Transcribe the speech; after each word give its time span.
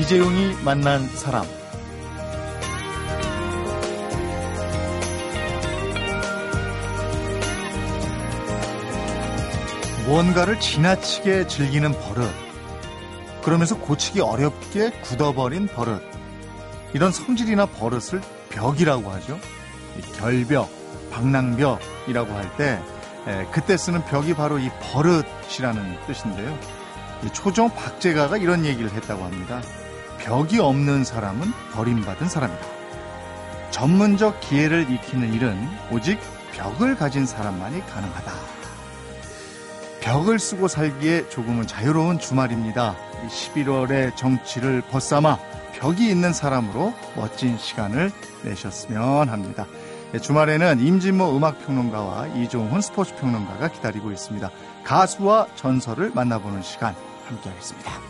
이재용이 0.00 0.54
만난 0.64 1.06
사람. 1.08 1.44
뭔가를 10.06 10.58
지나치게 10.58 11.48
즐기는 11.48 11.92
버릇. 11.92 12.30
그러면서 13.42 13.76
고치기 13.76 14.20
어렵게 14.20 14.90
굳어버린 15.02 15.66
버릇. 15.66 16.02
이런 16.94 17.12
성질이나 17.12 17.66
버릇을 17.66 18.22
벽이라고 18.48 19.10
하죠. 19.10 19.38
결벽, 20.16 20.70
방랑벽이라고 21.10 22.32
할 22.32 22.56
때 22.56 22.80
그때 23.52 23.76
쓰는 23.76 24.02
벽이 24.06 24.32
바로 24.32 24.58
이 24.58 24.70
버릇이라는 24.80 26.06
뜻인데요. 26.06 26.58
초종 27.34 27.68
박제가가 27.68 28.38
이런 28.38 28.64
얘기를 28.64 28.90
했다고 28.90 29.22
합니다. 29.22 29.60
벽이 30.20 30.58
없는 30.58 31.04
사람은 31.04 31.52
버림받은 31.72 32.28
사람이다. 32.28 32.60
전문적 33.70 34.40
기회를 34.40 34.90
익히는 34.90 35.32
일은 35.32 35.68
오직 35.90 36.18
벽을 36.52 36.96
가진 36.96 37.26
사람만이 37.26 37.86
가능하다. 37.86 38.32
벽을 40.00 40.38
쓰고 40.38 40.68
살기에 40.68 41.28
조금은 41.28 41.66
자유로운 41.66 42.18
주말입니다. 42.18 42.96
11월의 43.28 44.16
정치를 44.16 44.82
벗삼아 44.82 45.38
벽이 45.74 46.08
있는 46.10 46.32
사람으로 46.32 46.92
멋진 47.16 47.56
시간을 47.56 48.10
내셨으면 48.42 49.28
합니다. 49.28 49.66
네, 50.12 50.18
주말에는 50.18 50.80
임진모 50.80 51.36
음악평론가와 51.36 52.28
이종훈 52.28 52.80
스포츠평론가가 52.80 53.68
기다리고 53.68 54.10
있습니다. 54.10 54.50
가수와 54.84 55.46
전설을 55.54 56.10
만나보는 56.14 56.62
시간 56.62 56.94
함께하겠습니다. 57.26 58.09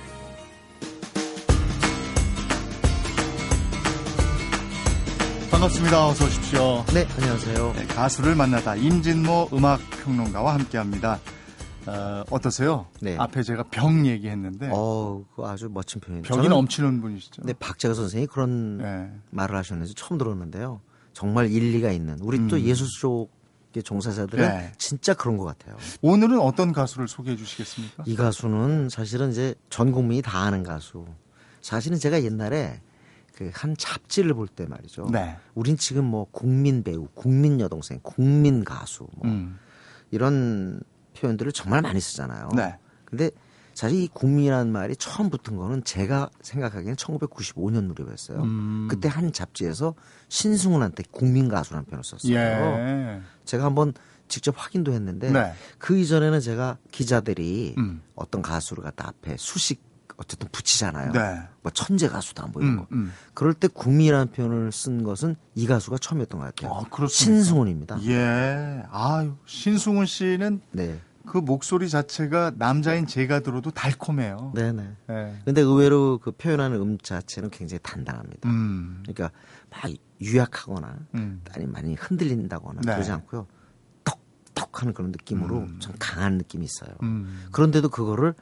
반갑습니다. 5.61 6.06
어서 6.08 6.25
오십시오. 6.25 6.84
네, 6.94 7.06
안녕하세요. 7.19 7.72
네, 7.75 7.84
가수를 7.84 8.34
만나다 8.34 8.77
임진모 8.77 9.50
음악평론가와 9.53 10.55
함께합니다. 10.55 11.20
어, 11.86 12.25
어떠세요? 12.30 12.86
네. 13.03 13.14
앞에 13.19 13.42
제가 13.42 13.64
병 13.64 14.06
얘기했는데. 14.06 14.70
어, 14.72 15.22
아주 15.42 15.69
멋진 15.70 16.00
표현이에요. 16.00 16.22
벽이 16.22 16.48
넘치는 16.48 17.03
분이시죠. 17.03 17.42
네, 17.44 17.53
박재가 17.53 17.92
선생이 17.92 18.27
그런 18.28 18.78
네. 18.78 19.12
말을 19.28 19.55
하셨는지 19.55 19.92
처음 19.94 20.16
들었는데요. 20.16 20.81
정말 21.12 21.50
일리가 21.50 21.91
있는 21.91 22.16
우리 22.22 22.38
음. 22.38 22.48
또 22.48 22.58
예술 22.62 22.86
쪽의 22.98 23.83
종사자들은 23.83 24.48
네. 24.48 24.72
진짜 24.78 25.12
그런 25.12 25.36
것 25.36 25.44
같아요. 25.44 25.77
오늘은 26.00 26.41
어떤 26.41 26.72
가수를 26.72 27.06
소개해 27.06 27.36
주시겠습니까? 27.36 28.05
이 28.06 28.16
가수는 28.16 28.88
사실은 28.88 29.31
이제 29.31 29.55
전 29.69 29.92
국민이 29.92 30.22
다 30.22 30.38
아는 30.38 30.62
가수. 30.62 31.05
사실은 31.61 31.98
제가 31.98 32.25
옛날에 32.25 32.81
그 32.81 32.89
한 33.52 33.77
잡지를 33.77 34.34
볼 34.34 34.48
때 34.48 34.66
말이죠. 34.66 35.08
네. 35.10 35.36
우린 35.55 35.77
지금 35.77 36.05
뭐 36.05 36.27
국민 36.30 36.83
배우, 36.83 37.08
국민 37.14 37.60
여동생, 37.60 38.00
국민 38.02 38.64
가수 38.64 39.06
뭐 39.16 39.30
음. 39.30 39.58
이런 40.10 40.80
표현들을 41.16 41.52
정말 41.52 41.82
많이 41.82 42.00
쓰잖아요. 42.00 42.50
네. 42.55 42.77
근데 43.05 43.30
사실 43.74 44.02
이 44.02 44.08
국민이라는 44.08 44.70
말이 44.70 44.94
처음 44.97 45.30
붙은 45.30 45.56
거는 45.56 45.84
제가 45.84 46.28
생각하기에는 46.42 46.97
1995년 46.97 47.84
무렵이었어요. 47.84 48.42
음. 48.42 48.88
그때 48.91 49.08
한 49.08 49.32
잡지에서 49.32 49.94
신승훈한테 50.28 51.04
국민 51.10 51.48
가수라는 51.48 51.86
표현을 51.86 52.04
썼어요. 52.04 52.34
예. 52.34 53.20
제가 53.44 53.64
한번 53.64 53.94
직접 54.28 54.54
확인도 54.56 54.92
했는데 54.92 55.30
네. 55.30 55.54
그 55.78 55.98
이전에는 55.98 56.41
제가 56.41 56.78
기자들이 56.91 57.75
음. 57.78 58.03
어떤 58.14 58.43
가수를 58.43 58.82
갖다 58.82 59.09
앞에 59.09 59.37
수식 59.38 59.89
어쨌든 60.20 60.48
붙이잖아요. 60.53 61.12
네. 61.12 61.42
뭐 61.62 61.72
천재 61.72 62.08
가수다 62.08 62.47
뭐 62.48 62.60
이런 62.62 62.75
음, 62.75 62.78
거. 62.78 62.86
음. 62.92 63.12
그럴 63.32 63.54
때 63.54 63.69
국민이라는 63.69 64.32
표현을 64.32 64.70
쓴 64.70 65.03
것은 65.03 65.34
이 65.54 65.66
가수가 65.66 65.97
처음이었던 65.98 66.38
것 66.38 66.54
같아요. 66.54 66.75
아, 66.75 67.06
신승훈입니다. 67.08 68.03
예. 68.04 68.82
아, 68.91 69.32
신승훈 69.47 70.04
씨는 70.04 70.60
네. 70.72 71.00
그 71.26 71.38
목소리 71.38 71.88
자체가 71.88 72.53
남자인 72.56 73.06
제가 73.06 73.41
들어도 73.41 73.70
달콤해요. 73.70 74.53
네네. 74.54 74.97
네. 75.06 75.41
근데 75.44 75.60
의외로 75.62 76.19
그 76.19 76.32
표현하는 76.32 76.81
음 76.81 76.98
자체는 76.98 77.50
굉장히 77.50 77.81
단단합니다. 77.82 78.48
음. 78.48 79.02
그러니까 79.06 79.31
막 79.70 79.91
유약하거나 80.20 80.98
음. 81.14 81.42
아니 81.54 81.66
많이 81.66 81.94
흔들린다거나 81.94 82.81
네. 82.84 82.92
그러지 82.92 83.10
않고요. 83.12 83.47
톡톡 84.04 84.82
하는 84.82 84.92
그런 84.92 85.12
느낌으로 85.12 85.58
음. 85.58 85.78
좀 85.78 85.94
강한 85.98 86.37
느낌이 86.37 86.64
있어요. 86.64 86.91
음. 87.02 87.47
그런데도 87.52 87.88
그거를 87.88 88.34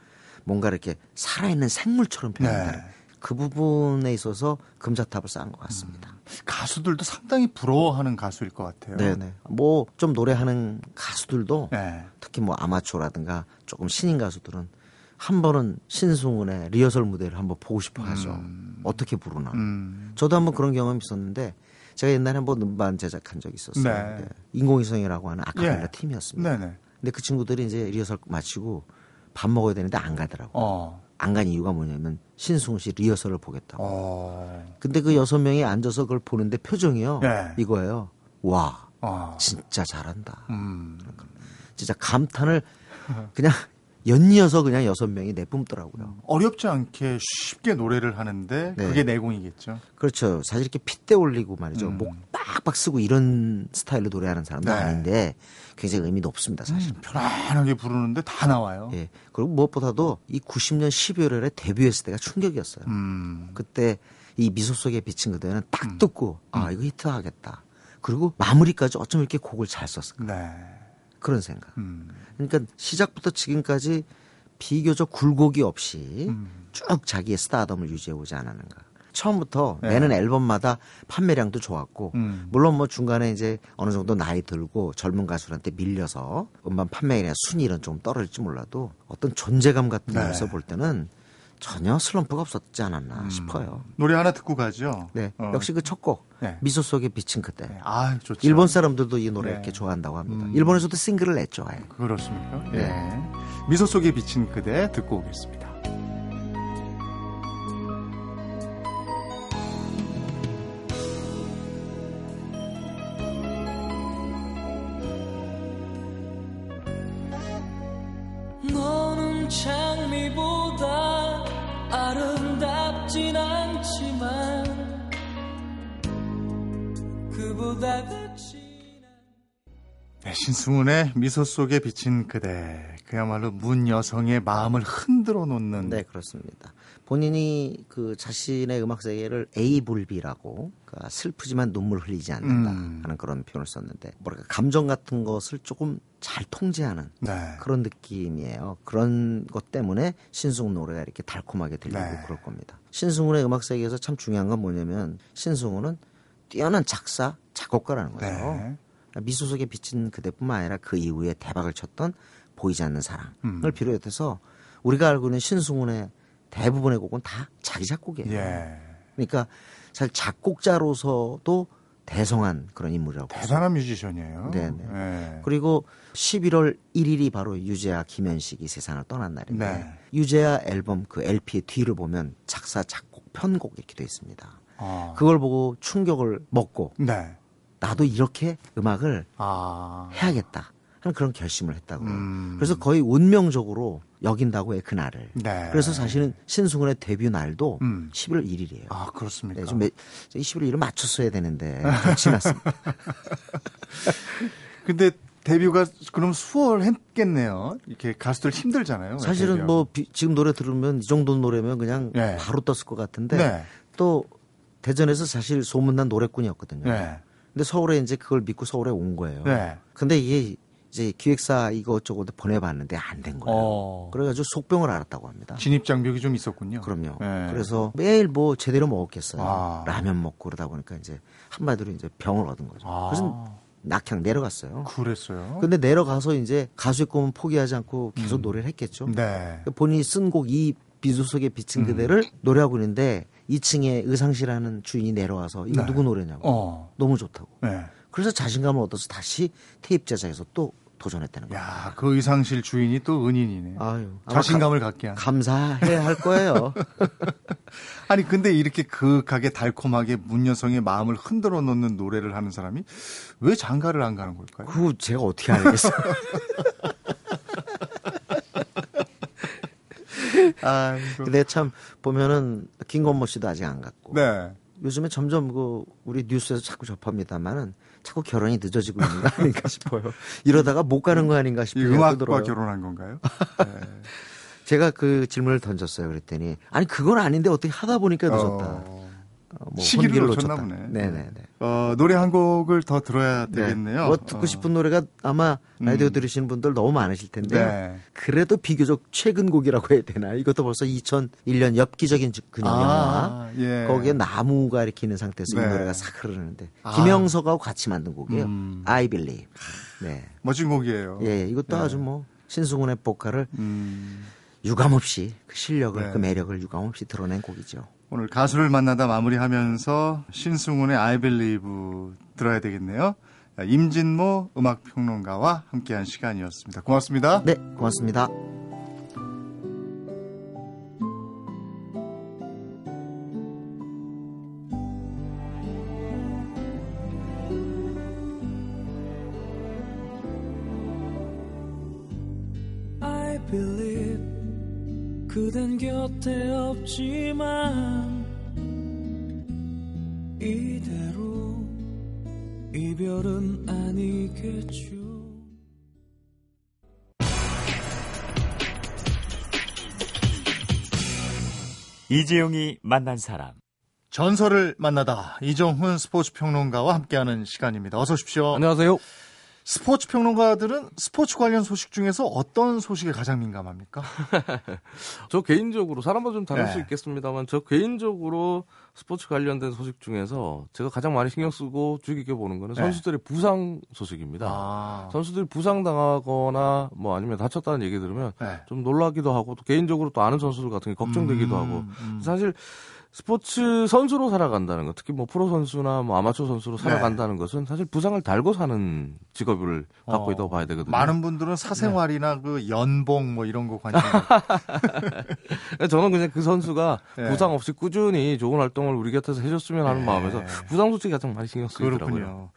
뭔가 0.49 0.67
이렇게 0.69 0.95
살아있는 1.13 1.69
생물처럼 1.69 2.33
표현한다. 2.33 2.71
네. 2.71 2.83
그 3.19 3.35
부분에 3.35 4.13
있어서 4.13 4.57
금자탑을 4.79 5.29
쌓은 5.29 5.51
것 5.51 5.59
같습니다. 5.61 6.09
음. 6.09 6.15
가수들도 6.45 7.03
상당히 7.03 7.47
부러워하는 7.53 8.15
가수일 8.15 8.49
것 8.49 8.63
같아요. 8.63 8.97
네네. 8.97 9.33
뭐 9.49 9.85
좀 9.97 10.13
노래하는 10.13 10.81
가수들도 10.95 11.69
네. 11.71 12.05
특히 12.19 12.41
뭐 12.41 12.55
아마추어라든가 12.55 13.45
조금 13.65 13.87
신인 13.87 14.17
가수들은 14.17 14.69
한 15.17 15.41
번은 15.41 15.77
신승훈의 15.89 16.69
리허설 16.71 17.03
무대를 17.03 17.37
한번 17.37 17.57
보고 17.59 17.79
싶어 17.81 18.01
하죠. 18.03 18.31
음. 18.31 18.79
어떻게 18.83 19.17
부르나. 19.17 19.51
음. 19.53 20.13
저도 20.15 20.35
한번 20.37 20.53
그런 20.55 20.73
경험이 20.73 20.99
있었는데 21.03 21.53
제가 21.95 22.13
옛날에 22.13 22.37
한번 22.37 22.61
음반 22.61 22.97
제작한 22.97 23.41
적이 23.41 23.55
있었어요. 23.55 23.83
네. 23.83 24.21
네. 24.21 24.27
인공위성이라고 24.53 25.29
하는 25.29 25.43
아카펠라 25.45 25.81
예. 25.83 25.87
팀이었습니다. 25.91 26.57
네네. 26.57 26.77
근데 27.01 27.11
그 27.11 27.21
친구들이 27.21 27.65
이제 27.65 27.83
리허설 27.91 28.17
마치고 28.27 28.85
밥 29.39 29.49
먹어야 29.49 29.73
되는데 29.73 29.97
안 29.97 30.17
가더라고요. 30.17 30.51
어. 30.53 31.01
안간 31.17 31.47
이유가 31.47 31.71
뭐냐면 31.71 32.19
신승훈 32.35 32.77
씨 32.77 32.91
리허설을 32.91 33.37
보겠다고. 33.37 33.81
어. 33.85 34.75
근데 34.79 34.99
그 34.99 35.15
여섯 35.15 35.39
명이 35.39 35.63
앉아서 35.63 36.03
그걸 36.03 36.19
보는데 36.19 36.57
표정이요. 36.57 37.19
네. 37.19 37.53
이거예요. 37.57 38.09
와, 38.41 38.89
어. 38.99 39.37
진짜 39.39 39.85
잘한다. 39.85 40.45
음. 40.49 40.99
진짜 41.77 41.93
감탄을 41.99 42.61
그냥 43.33 43.53
연이어서 44.07 44.63
그냥 44.63 44.85
여섯 44.85 45.07
명이 45.07 45.33
내뿜더라고요. 45.33 46.19
어렵지 46.23 46.67
않게 46.67 47.17
쉽게 47.21 47.73
노래를 47.73 48.17
하는데 48.17 48.73
네. 48.77 48.87
그게 48.87 49.03
내공이겠죠. 49.03 49.79
그렇죠. 49.95 50.41
사실 50.43 50.61
이렇게 50.61 50.79
핏대 50.79 51.15
올리고 51.15 51.57
말이죠. 51.57 51.87
음. 51.87 51.97
목 51.97 52.13
빡빡 52.31 52.75
쓰고 52.75 52.99
이런 52.99 53.67
스타일로 53.71 54.09
노래하는 54.09 54.45
사람도 54.45 54.71
네. 54.73 54.79
아닌데 54.79 55.35
굉장히 55.75 56.05
의미 56.05 56.21
높습니다. 56.21 56.65
사실. 56.65 56.91
음, 56.91 57.01
편안하게 57.01 57.73
부르는데 57.75 58.21
다 58.21 58.47
나와요. 58.47 58.89
예. 58.93 59.09
그리고 59.31 59.49
무엇보다도 59.49 60.19
이 60.27 60.39
90년 60.39 60.89
12월에 60.89 61.51
데뷔했을 61.55 62.05
때가 62.05 62.17
충격이었어요. 62.17 62.85
음. 62.87 63.49
그때 63.53 63.97
이 64.37 64.49
미소 64.49 64.73
속에 64.73 65.01
비친 65.01 65.33
그대는 65.33 65.61
딱 65.69 65.85
음. 65.85 65.97
듣고 65.97 66.39
아 66.51 66.67
음. 66.67 66.71
이거 66.71 66.83
히트하겠다. 66.83 67.63
그리고 68.01 68.33
마무리까지 68.37 68.97
어쩜 68.97 69.19
이렇게 69.21 69.37
곡을 69.37 69.67
잘 69.67 69.87
썼을까. 69.87 70.23
네. 70.23 70.78
그런 71.19 71.41
생각. 71.41 71.77
음. 71.77 72.09
그러니까 72.37 72.59
시작부터 72.77 73.29
지금까지 73.29 74.03
비교적 74.57 75.11
굴곡이 75.11 75.61
없이 75.61 76.27
음. 76.29 76.49
쭉 76.71 77.05
자기의 77.05 77.37
스타덤을 77.37 77.89
유지해 77.89 78.15
오지 78.15 78.35
않았는가. 78.35 78.89
처음부터 79.11 79.79
네. 79.81 79.89
내는 79.89 80.11
앨범마다 80.11 80.77
판매량도 81.07 81.59
좋았고 81.59 82.11
음. 82.15 82.47
물론 82.51 82.75
뭐 82.75 82.87
중간에 82.87 83.31
이제 83.31 83.57
어느 83.75 83.91
정도 83.91 84.15
나이 84.15 84.41
들고 84.41 84.93
젊은 84.93 85.25
가수한테 85.25 85.71
밀려서 85.71 86.47
음반 86.65 86.87
판매량 86.87 87.33
순위 87.35 87.63
이런 87.63 87.81
좀 87.81 87.99
떨어질지 88.01 88.41
몰라도 88.41 88.91
어떤 89.07 89.33
존재감 89.35 89.89
같은 89.89 90.13
네. 90.13 90.21
면에서 90.21 90.47
볼 90.47 90.61
때는 90.61 91.09
전혀 91.59 91.99
슬럼프가 91.99 92.41
없었지 92.41 92.81
않았나 92.83 93.21
음. 93.23 93.29
싶어요. 93.29 93.83
노래 93.97 94.15
하나 94.15 94.31
듣고 94.31 94.55
가죠. 94.55 95.09
네, 95.13 95.33
어. 95.37 95.51
역시 95.53 95.73
그 95.73 95.81
첫 95.81 96.01
곡. 96.01 96.27
네. 96.39 96.57
미소 96.61 96.81
속에 96.81 97.09
비친 97.09 97.41
그때. 97.41 97.67
네. 97.67 97.79
아, 97.83 98.17
좋죠. 98.23 98.47
일본 98.47 98.67
사람들도 98.67 99.17
이 99.17 99.29
노래 99.31 99.49
네. 99.49 99.55
이렇게 99.55 99.71
좋아한다고 99.71 100.17
합니다. 100.17 100.45
음. 100.45 100.55
일본에서도 100.55 100.95
싱글을 100.95 101.35
냈죠. 101.35 101.65
아예. 101.67 101.79
그렇습니까? 101.97 102.63
네. 102.71 102.87
네. 102.87 103.23
미소 103.69 103.85
속에 103.85 104.11
비친 104.13 104.49
그대 104.51 104.89
듣고 104.91 105.17
오겠습니다. 105.17 105.68
네, 130.59 130.63
신승훈의 130.63 131.13
미소 131.15 131.45
속에 131.45 131.79
비친 131.79 132.27
그대 132.27 132.97
그야말로 133.05 133.49
문 133.49 133.87
여성의 133.87 134.41
마음을 134.41 134.81
흔들어 134.81 135.45
놓는 135.45 135.89
네 135.89 136.03
그렇습니다. 136.03 136.73
본인이 137.05 137.85
그 137.87 138.15
자신의 138.17 138.83
음악 138.83 139.01
세계를 139.01 139.47
에이블비라고 139.55 140.71
그러니까 140.83 141.09
슬프지만 141.09 141.71
눈물 141.71 141.99
흘리지 141.99 142.33
않는다 142.33 142.71
음. 142.71 142.99
하는 143.03 143.17
그런 143.17 143.43
표현을 143.43 143.65
썼는데 143.65 144.11
뭐랄까 144.19 144.45
감정 144.49 144.85
같은 144.85 145.23
것을 145.23 145.59
조금 145.59 145.99
잘 146.19 146.43
통제하는 146.51 147.09
네. 147.21 147.31
그런 147.61 147.81
느낌이에요. 147.81 148.77
그런 148.83 149.47
것 149.47 149.71
때문에 149.71 150.13
신승훈 150.31 150.73
노래가 150.73 151.01
이렇게 151.01 151.23
달콤하게 151.23 151.77
들리고 151.77 151.99
네. 151.99 152.19
그럴 152.25 152.41
겁니다. 152.41 152.77
신승훈의 152.91 153.45
음악 153.45 153.63
세계에서 153.63 153.97
참 153.97 154.17
중요한 154.17 154.49
건 154.49 154.59
뭐냐면 154.59 155.19
신승훈은 155.35 155.97
뛰어난 156.49 156.83
작사, 156.83 157.37
작곡가라는 157.53 158.13
거예요. 158.17 158.53
네. 158.55 158.77
그러니까 159.19 159.25
미소 159.25 159.45
속에 159.45 159.65
비친 159.65 160.09
그대뿐만 160.11 160.61
아니라 160.61 160.77
그 160.77 160.97
이후에 160.97 161.33
대박을 161.37 161.73
쳤던 161.73 162.13
보이지 162.55 162.83
않는 162.83 163.01
사랑을 163.01 163.33
음. 163.45 163.61
비롯해서 163.73 164.39
우리가 164.83 165.09
알고 165.09 165.27
있는 165.27 165.39
신승훈의 165.39 166.09
대부분의 166.49 166.97
곡은 166.99 167.21
다 167.21 167.49
자기 167.61 167.85
작곡이에요. 167.85 168.31
예. 168.31 168.77
그러니까 169.15 169.47
사실 169.93 170.11
작곡자로서도 170.13 171.67
대성한 172.05 172.69
그런 172.73 172.91
인물이라고. 172.91 173.27
대단한 173.27 173.73
뮤지션이에요. 173.73 174.49
네네. 174.51 174.87
네. 174.91 175.41
그리고 175.45 175.85
11월 176.13 176.75
1일이 176.95 177.31
바로 177.31 177.59
유재하, 177.59 178.03
김현식이 178.03 178.67
세상을 178.67 179.03
떠난 179.07 179.35
날인데 179.35 179.65
네. 179.65 179.93
유재하 180.13 180.59
앨범 180.65 181.05
그 181.07 181.21
LP의 181.23 181.61
뒤를 181.67 181.93
보면 181.93 182.35
작사, 182.47 182.81
작곡, 182.81 183.31
편곡 183.31 183.73
이렇게 183.77 183.93
돼 183.93 184.03
있습니다. 184.03 184.59
아. 184.77 185.13
그걸 185.15 185.37
보고 185.37 185.75
충격을 185.79 186.39
먹고 186.49 186.93
네. 186.97 187.35
나도 187.79 188.03
이렇게 188.03 188.57
음악을 188.77 189.25
아. 189.37 190.09
해야겠다. 190.13 190.71
하는 191.01 191.13
그런 191.13 191.31
결심을 191.31 191.75
했다고. 191.75 192.05
음. 192.05 192.55
그래서 192.57 192.77
거의 192.77 192.99
운명적으로 192.99 194.01
여긴다고 194.21 194.75
해 194.75 194.81
그날을. 194.81 195.29
네. 195.33 195.69
그래서 195.71 195.93
사실은 195.93 196.33
신승훈의 196.45 196.97
데뷔 196.99 197.29
날도 197.29 197.79
음. 197.81 198.09
11월 198.13 198.45
1일이에요. 198.45 198.87
아 198.89 199.09
그렇습니까? 199.11 199.61
네, 199.61 199.65
좀 199.65 199.79
11월 199.79 200.69
1일 200.69 200.75
맞췄어야 200.75 201.29
되는데 201.29 201.81
지났습니다. 202.17 202.73
근데 204.85 205.11
데뷔가 205.45 205.85
그럼 206.11 206.33
수월했겠네요. 206.33 207.77
이렇게 207.87 208.11
가수들 208.11 208.51
힘들잖아요. 208.51 209.19
사실은 209.19 209.53
데뷔하고. 209.53 209.73
뭐 209.73 209.87
비, 209.91 210.05
지금 210.11 210.35
노래 210.35 210.51
들으면 210.51 210.97
이 210.97 211.05
정도 211.05 211.37
노래면 211.37 211.77
그냥 211.77 212.11
네. 212.13 212.35
바로 212.37 212.59
떴을 212.59 212.83
것 212.85 212.95
같은데 212.95 213.37
네. 213.37 213.63
또 213.95 214.25
대전에서 214.81 215.25
사실 215.25 215.63
소문난 215.63 216.09
노래꾼이었거든요. 216.09 216.83
네. 216.83 217.19
근데 217.53 217.63
서울에 217.63 217.97
이제 217.97 218.15
그걸 218.15 218.41
믿고 218.41 218.65
서울에 218.65 218.91
온 218.91 219.15
거예요. 219.15 219.43
네. 219.43 219.77
근데 219.93 220.17
이게 220.17 220.55
이제 220.91 221.11
기획사 221.17 221.69
이것저것 221.71 222.25
보내봤는데 222.35 222.95
안 222.95 223.21
된 223.21 223.39
거예요. 223.39 223.57
어. 223.59 224.09
그래가지고 224.11 224.43
속병을 224.55 224.89
알았다고 224.89 225.27
합니다. 225.27 225.55
진입 225.59 225.85
장벽이 225.85 226.19
좀 226.19 226.35
있었군요. 226.35 226.81
그럼요. 226.81 227.17
네. 227.19 227.47
그래서 227.51 227.91
매일 227.95 228.27
뭐 228.27 228.55
제대로 228.55 228.87
먹었겠어요. 228.87 229.41
아. 229.43 229.83
라면 229.85 230.21
먹고 230.21 230.49
그러다 230.49 230.67
보니까 230.67 230.95
이제 230.95 231.19
한마디로 231.49 231.91
이제 231.91 232.09
병을 232.17 232.47
얻은 232.47 232.67
거죠. 232.69 232.87
아. 232.87 233.09
그래서 233.09 233.45
낙향 233.81 234.23
내려갔어요. 234.23 234.83
그랬어요. 234.85 235.59
근데 235.61 235.77
내려가서 235.77 236.33
이제 236.35 236.67
가수의 236.75 237.05
꿈은 237.05 237.31
포기하지 237.33 237.75
않고 237.75 238.13
계속 238.15 238.37
음. 238.37 238.41
노래를 238.41 238.67
했겠죠. 238.69 239.07
네. 239.13 239.61
본인이 239.75 240.03
쓴 240.03 240.29
곡 240.31 240.49
이 240.49 240.73
비수 241.01 241.23
속에 241.23 241.47
비친 241.49 241.83
음. 241.83 241.87
그대를 241.87 242.23
노래하고 242.41 242.75
있는데 242.77 243.25
2층에 243.49 244.03
의상실하는 244.05 244.83
주인이 244.83 245.11
내려와서 245.13 245.67
이거 245.67 245.81
네. 245.81 245.87
누구 245.87 246.03
노래냐고. 246.03 246.41
어. 246.43 246.93
너무 246.97 247.17
좋다고. 247.17 247.47
네. 247.61 247.85
그래서 248.11 248.31
자신감을 248.31 248.81
얻어서 248.81 249.07
다시 249.07 249.49
테이프 249.81 250.05
제작에서 250.05 250.45
또 250.53 250.73
도전했다는 250.99 251.47
거예요. 251.49 251.63
야, 251.63 251.93
그 251.95 252.13
의상실 252.15 252.61
주인이 252.61 252.99
또 253.05 253.25
은인이네. 253.27 253.75
아유, 253.79 254.09
자신감을 254.29 254.79
가, 254.81 254.87
갖게 254.91 255.07
한. 255.07 255.15
감사해야 255.15 256.03
할 256.05 256.15
거예요. 256.15 256.73
아니 258.09 258.23
근데 258.23 258.51
이렇게 258.53 258.83
그하게 258.83 259.49
달콤하게 259.49 260.17
문 260.17 260.45
여성의 260.45 260.81
마음을 260.81 261.15
흔들어 261.15 261.61
놓는 261.61 261.95
노래를 261.95 262.35
하는 262.35 262.51
사람이 262.51 262.83
왜 263.39 263.55
장가를 263.55 264.01
안 264.03 264.15
가는 264.15 264.35
걸까요? 264.35 264.67
그 264.67 264.97
제가 264.97 265.21
어떻게 265.21 265.53
알겠어요. 265.53 265.93
아, 270.61 270.97
근데 271.17 271.43
참 271.43 271.71
보면은 272.01 272.67
김건모 272.89 273.25
씨도 273.27 273.47
아직 273.47 273.63
안 273.63 273.79
갔고. 273.79 274.13
네. 274.13 274.51
요즘에 274.83 275.07
점점 275.09 275.53
그 275.53 275.83
우리 276.03 276.25
뉴스에서 276.27 276.61
자꾸 276.61 276.85
접합니다만은 276.85 277.73
자꾸 278.03 278.23
결혼이 278.23 278.59
늦어지고 278.61 279.01
있는 279.01 279.21
거 279.21 279.29
아닌가 279.37 279.61
싶어요. 279.69 280.03
이러다가 280.43 280.83
못 280.83 281.01
가는 281.01 281.27
거 281.27 281.35
아닌가 281.35 281.63
싶어요. 281.65 281.87
음악과 281.87 282.17
들어요. 282.17 282.43
결혼한 282.43 282.81
건가요? 282.81 283.19
네. 283.59 284.01
제가 284.65 284.91
그 284.91 285.27
질문을 285.27 285.59
던졌어요. 285.59 286.07
그랬더니 286.07 286.55
아니 286.69 286.85
그건 286.85 287.17
아닌데 287.19 287.49
어떻게 287.49 287.69
하다 287.69 287.97
보니까 287.99 288.29
늦었다. 288.29 288.43
어... 288.45 288.98
어, 289.59 289.65
뭐 289.71 289.83
시기를 289.83 290.27
놓쳤나 290.27 290.55
보네. 290.55 290.75
네네네. 290.89 291.31
어, 291.59 291.93
노래 291.97 292.15
한 292.15 292.31
곡을 292.31 292.83
더 292.83 293.01
들어야 293.01 293.45
네. 293.47 293.63
되겠네요. 293.63 294.07
뭐 294.07 294.17
듣고 294.17 294.43
어. 294.43 294.45
싶은 294.45 294.73
노래가 294.73 295.01
아마 295.21 295.57
라디오 295.79 296.07
음. 296.07 296.13
들으시는 296.13 296.47
분들 296.47 296.73
너무 296.73 296.93
많으실 296.93 297.29
텐데 297.29 297.65
네. 297.65 297.99
그래도 298.13 298.55
비교적 298.55 299.03
최근 299.11 299.49
곡이라고 299.49 299.93
해야 299.93 300.01
되나? 300.01 300.33
이것도 300.33 300.63
벌써 300.63 300.85
2001년 300.85 301.75
엽기적인 301.75 302.31
근영 302.51 302.73
아. 302.73 303.49
예. 303.57 303.85
거기에 303.87 304.13
나무가 304.13 304.83
이렇게 304.83 305.05
있는 305.05 305.17
상태에서 305.17 305.59
네. 305.59 305.65
이 305.65 305.69
노래가 305.69 305.91
싹 305.91 306.23
흐르는데 306.23 306.69
아. 306.83 306.95
김영석하고 306.95 307.57
같이 307.57 307.89
만든 307.89 308.13
곡이에요. 308.13 308.45
음. 308.45 308.83
I 308.85 309.09
Believe. 309.09 309.47
네. 310.01 310.25
멋진 310.41 310.69
곡이에요. 310.69 311.19
예, 311.23 311.45
이것도 311.49 311.75
네. 311.75 311.83
아주 311.83 311.97
뭐 311.97 312.23
신승훈의 312.47 312.97
보컬을 313.03 313.47
음. 313.57 314.25
유감없이 314.63 315.33
그 315.47 315.55
실력을 315.55 316.01
네. 316.01 316.11
그 316.11 316.17
매력을 316.17 316.61
유감없이 316.61 317.05
드러낸 317.05 317.41
곡이죠. 317.41 317.85
오늘 318.11 318.27
가수를 318.27 318.69
만나다 318.69 319.07
마무리하면서 319.07 320.25
신승훈의 320.31 320.97
I 320.97 321.19
Believe 321.19 321.69
들어야 322.35 322.59
되겠네요. 322.59 323.15
임진모 323.63 324.51
음악평론가와 324.57 325.63
함께한 325.69 326.05
시간이었습니다. 326.05 326.81
고맙습니다. 326.81 327.43
네, 327.43 327.55
고맙습니다. 327.77 328.58
이별은 352.79 353.67
아니겠죠. 353.67 354.95
이재용이 362.07 362.77
만난 362.81 363.17
사람. 363.17 363.51
전설을 364.11 364.75
만나다 364.79 365.37
이정훈 365.41 365.97
스포츠 365.97 366.31
평론가와 366.31 366.93
함께하는 366.95 367.43
시간입니다. 367.43 367.99
어서 367.99 368.13
오십시오. 368.13 368.55
안녕하세요. 368.55 368.97
스포츠 369.69 370.07
평론가들은 370.07 370.89
스포츠 370.97 371.37
관련 371.37 371.61
소식 371.61 371.91
중에서 371.91 372.25
어떤 372.25 372.79
소식에 372.79 373.11
가장 373.11 373.39
민감합니까? 373.39 374.01
저 375.29 375.41
개인적으로 375.41 376.01
사람마다 376.01 376.33
좀 376.33 376.43
다를 376.43 376.65
네. 376.65 376.71
수 376.71 376.79
있겠습니다만 376.79 377.45
저 377.45 377.59
개인적으로 377.59 378.63
스포츠 378.95 379.27
관련된 379.27 379.71
소식 379.73 380.01
중에서 380.01 380.65
제가 380.73 380.89
가장 380.89 381.13
많이 381.13 381.29
신경 381.29 381.51
쓰고 381.51 381.99
주의 382.01 382.17
깊게 382.17 382.33
보는 382.33 382.57
거는 382.57 382.73
네. 382.73 382.81
선수들의 382.81 383.19
부상 383.23 383.79
소식입니다. 383.93 384.47
아. 384.49 385.09
선수들이 385.11 385.45
부상 385.45 385.83
당하거나 385.83 386.89
뭐 386.95 387.15
아니면 387.15 387.37
다쳤다는 387.37 387.83
얘기 387.85 387.99
들으면 387.99 388.31
네. 388.39 388.61
좀 388.65 388.81
놀라기도 388.81 389.35
하고 389.35 389.53
또 389.53 389.63
개인적으로 389.65 390.09
또 390.09 390.23
아는 390.23 390.39
선수들 390.39 390.71
같은 390.71 390.93
게 390.93 390.95
걱정되기도 390.95 391.55
음, 391.55 391.61
하고 391.61 391.85
음. 392.01 392.19
사실 392.23 392.55
스포츠 393.11 393.87
선수로 393.87 394.29
살아간다는 394.29 394.85
것, 394.85 394.95
특히 394.95 395.13
뭐 395.13 395.25
프로 395.25 395.49
선수나 395.49 396.03
뭐 396.03 396.17
아마추어 396.17 396.45
선수로 396.45 396.77
네. 396.77 396.83
살아간다는 396.83 397.35
네. 397.35 397.39
것은 397.39 397.65
사실 397.65 397.85
부상을 397.85 398.21
달고 398.21 398.53
사는 398.53 399.15
직업을 399.33 399.85
갖고 400.05 400.29
어, 400.29 400.31
있다고 400.31 400.49
봐야 400.49 400.65
되거든요. 400.65 400.91
많은 400.91 401.21
분들은 401.21 401.55
사생활이나 401.55 402.35
네. 402.35 402.41
그 402.43 402.69
연봉 402.69 403.33
뭐 403.33 403.45
이런 403.45 403.67
거 403.67 403.79
관심. 403.79 403.99
저는 405.89 406.11
그냥 406.11 406.29
그 406.31 406.41
선수가 406.43 406.99
네. 407.17 407.29
부상 407.29 407.51
없이 407.51 407.71
꾸준히 407.71 408.37
좋은 408.37 408.59
활동을 408.59 408.93
우리 408.93 409.11
곁에서 409.11 409.41
해줬으면 409.41 409.87
하는 409.87 410.01
네. 410.01 410.05
마음에서 410.05 410.43
부상 410.67 410.91
소식이 410.91 411.11
가장 411.11 411.33
많이 411.33 411.47
신경 411.47 411.67
쓰이더라고요. 411.67 412.13
그렇군요. 412.13 412.49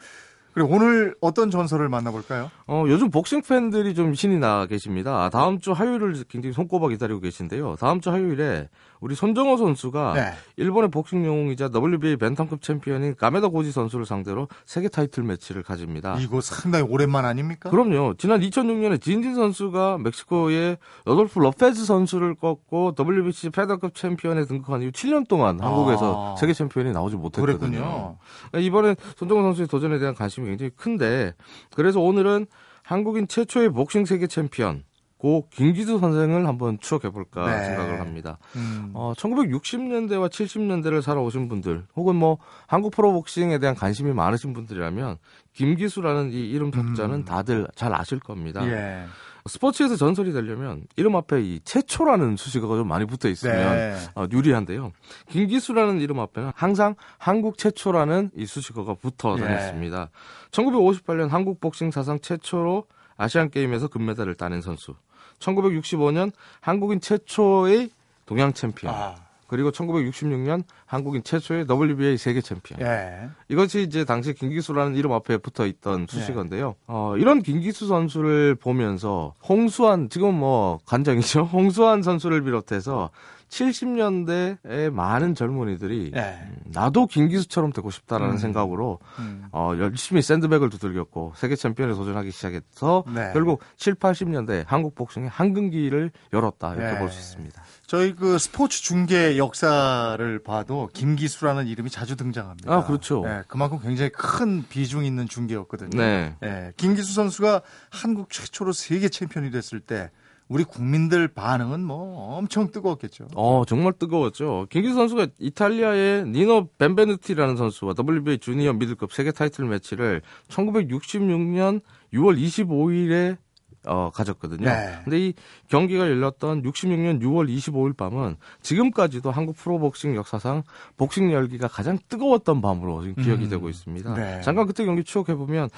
그리고 0.54 0.74
오늘 0.74 1.14
어떤 1.20 1.50
전설을 1.50 1.88
만나볼까요? 1.88 2.50
어, 2.66 2.84
요즘 2.86 3.10
복싱 3.10 3.42
팬들이 3.42 3.94
좀 3.94 4.14
신이 4.14 4.38
나 4.38 4.66
계십니다. 4.66 5.30
다음 5.30 5.58
주 5.58 5.72
화요일을 5.72 6.24
굉장히 6.28 6.52
손꼽아 6.52 6.88
기다리고 6.88 7.20
계신데요. 7.20 7.76
다음 7.76 8.00
주 8.00 8.10
화요일에 8.10 8.68
우리 9.02 9.16
손정오 9.16 9.56
선수가 9.56 10.12
네. 10.14 10.32
일본의 10.56 10.90
복싱 10.90 11.26
영웅이자 11.26 11.70
WBA 11.74 12.16
벤텀급 12.16 12.62
챔피언인 12.62 13.16
가메다 13.16 13.48
고지 13.48 13.72
선수를 13.72 14.06
상대로 14.06 14.46
세계 14.64 14.88
타이틀 14.88 15.24
매치를 15.24 15.64
가집니다. 15.64 16.16
이거 16.20 16.40
상당히 16.40 16.86
오랜만 16.88 17.24
아닙니까? 17.24 17.68
그럼요. 17.68 18.14
지난 18.16 18.40
2006년에 18.40 19.02
지인진 19.02 19.34
선수가 19.34 19.98
멕시코의 19.98 20.78
로돌프 21.04 21.40
로페즈 21.40 21.84
선수를 21.84 22.36
꺾고 22.36 22.94
WBC 22.98 23.50
패더급 23.50 23.96
챔피언에 23.96 24.44
등극한 24.44 24.82
이후 24.82 24.92
7년 24.92 25.26
동안 25.26 25.58
한국에서 25.60 26.34
아. 26.34 26.36
세계 26.36 26.52
챔피언이 26.52 26.92
나오지 26.92 27.16
못했거든요. 27.16 27.58
그랬군요. 27.58 28.18
이번엔 28.54 28.94
손정호 29.16 29.42
선수의 29.42 29.66
도전에 29.66 29.98
대한 29.98 30.14
관심이 30.14 30.46
굉장히 30.46 30.70
큰데 30.76 31.34
그래서 31.74 31.98
오늘은 31.98 32.46
한국인 32.84 33.26
최초의 33.26 33.70
복싱 33.70 34.04
세계 34.04 34.28
챔피언 34.28 34.84
고 35.22 35.46
김기수 35.50 36.00
선생을 36.00 36.48
한번 36.48 36.80
추억해 36.80 37.10
볼까 37.10 37.46
네. 37.46 37.66
생각을 37.66 38.00
합니다. 38.00 38.38
음. 38.56 38.90
어, 38.92 39.12
1960년대와 39.16 40.28
70년대를 40.28 41.00
살아오신 41.00 41.48
분들, 41.48 41.84
혹은 41.94 42.16
뭐 42.16 42.38
한국 42.66 42.90
프로복싱에 42.90 43.58
대한 43.58 43.76
관심이 43.76 44.12
많으신 44.12 44.52
분들이라면 44.52 45.18
김기수라는 45.52 46.32
이 46.32 46.50
이름 46.50 46.72
벽자는 46.72 47.18
음. 47.18 47.24
다들 47.24 47.68
잘 47.76 47.94
아실 47.94 48.18
겁니다. 48.18 48.66
예. 48.66 49.04
스포츠에서 49.46 49.94
전설이 49.94 50.32
되려면 50.32 50.88
이름 50.96 51.14
앞에 51.14 51.40
이 51.40 51.60
최초라는 51.64 52.36
수식어가 52.36 52.74
좀 52.74 52.88
많이 52.88 53.04
붙어 53.04 53.28
있으면 53.28 53.76
네. 53.76 53.96
어, 54.16 54.26
유리한데요. 54.28 54.90
김기수라는 55.28 56.00
이름 56.00 56.18
앞에는 56.18 56.50
항상 56.56 56.96
한국 57.18 57.58
최초라는 57.58 58.32
이 58.34 58.44
수식어가 58.44 58.94
붙어 58.94 59.36
네. 59.36 59.42
다녔습니다. 59.42 60.10
네. 60.10 60.50
1958년 60.50 61.28
한국 61.28 61.60
복싱 61.60 61.92
사상 61.92 62.18
최초로 62.18 62.86
아시안 63.16 63.50
게임에서 63.50 63.86
금메달을 63.86 64.34
따낸 64.34 64.60
선수. 64.62 64.96
1965년 65.42 66.32
한국인 66.60 67.00
최초의 67.00 67.90
동양 68.26 68.52
챔피언. 68.52 68.94
아. 68.94 69.14
그리고 69.52 69.70
1966년 69.70 70.64
한국인 70.86 71.22
최초의 71.22 71.66
WBA 71.68 72.16
세계 72.16 72.40
챔피언. 72.40 72.80
예. 72.80 73.28
이것이 73.48 73.82
이제 73.82 74.02
당시 74.06 74.32
김기수라는 74.32 74.96
이름 74.96 75.12
앞에 75.12 75.36
붙어 75.36 75.66
있던 75.66 76.06
수식어인데요. 76.08 76.68
예. 76.68 76.82
어, 76.86 77.16
이런 77.18 77.42
김기수 77.42 77.86
선수를 77.86 78.54
보면서 78.54 79.34
홍수환 79.46 80.08
지금 80.08 80.36
뭐 80.36 80.80
관장이죠. 80.86 81.42
홍수환 81.52 82.00
선수를 82.02 82.42
비롯해서 82.44 83.10
70년대에 83.52 84.90
많은 84.90 85.34
젊은이들이 85.34 86.12
네. 86.14 86.50
나도 86.64 87.06
김기수처럼 87.06 87.72
되고 87.72 87.90
싶다라는 87.90 88.34
음. 88.34 88.38
생각으로 88.38 88.98
음. 89.18 89.44
어, 89.52 89.74
열심히 89.78 90.22
샌드백을 90.22 90.70
두들겼고 90.70 91.34
세계 91.36 91.54
챔피언에 91.54 91.92
도전하기 91.92 92.30
시작해서 92.30 93.04
네. 93.14 93.30
결국 93.34 93.62
7, 93.76 93.94
80년대 93.96 94.64
한국 94.66 94.94
복싱의 94.94 95.28
한근기를 95.28 96.10
열었다 96.32 96.74
이렇게 96.74 96.92
네. 96.92 96.98
볼수 96.98 97.18
있습니다. 97.18 97.62
저희 97.86 98.14
그 98.14 98.38
스포츠 98.38 98.82
중계 98.82 99.36
역사를 99.36 100.38
봐도 100.42 100.88
김기수라는 100.94 101.66
이름이 101.66 101.90
자주 101.90 102.16
등장합니다. 102.16 102.72
아 102.72 102.84
그렇죠. 102.86 103.22
네, 103.22 103.42
그만큼 103.48 103.78
굉장히 103.82 104.10
큰 104.10 104.64
비중 104.66 105.04
있는 105.04 105.28
중계였거든요. 105.28 105.98
네. 105.98 106.34
네. 106.40 106.72
김기수 106.78 107.12
선수가 107.12 107.60
한국 107.90 108.30
최초로 108.30 108.72
세계 108.72 109.10
챔피언이 109.10 109.50
됐을 109.50 109.80
때 109.80 110.10
우리 110.52 110.64
국민들 110.64 111.28
반응은 111.28 111.82
뭐 111.82 112.36
엄청 112.36 112.70
뜨거웠겠죠. 112.70 113.28
어, 113.34 113.64
정말 113.66 113.94
뜨거웠죠. 113.94 114.66
김기수 114.68 114.94
선수가 114.94 115.28
이탈리아의 115.38 116.26
니노 116.26 116.68
벤베누티라는 116.76 117.56
선수와 117.56 117.94
WBA 117.98 118.36
주니어 118.36 118.74
미들급 118.74 119.14
세계 119.14 119.32
타이틀 119.32 119.64
매치를 119.64 120.20
1966년 120.48 121.80
6월 122.12 122.38
25일에 122.38 123.38
어, 123.86 124.10
가졌거든요. 124.14 124.66
네. 124.66 125.00
근데 125.04 125.18
이 125.18 125.34
경기가 125.68 126.06
열렸던 126.08 126.62
66년 126.62 127.20
6월 127.22 127.48
25일 127.48 127.96
밤은 127.96 128.36
지금까지도 128.60 129.30
한국 129.30 129.56
프로복싱 129.56 130.14
역사상 130.14 130.64
복싱 130.98 131.32
열기가 131.32 131.66
가장 131.66 131.98
뜨거웠던 132.08 132.60
밤으로 132.60 133.02
지금 133.02 133.22
기억이 133.24 133.44
음. 133.44 133.48
되고 133.48 133.70
있습니다. 133.70 134.14
네. 134.14 134.40
잠깐 134.42 134.66
그때 134.66 134.84
경기 134.84 135.02
추억해보면 135.02 135.70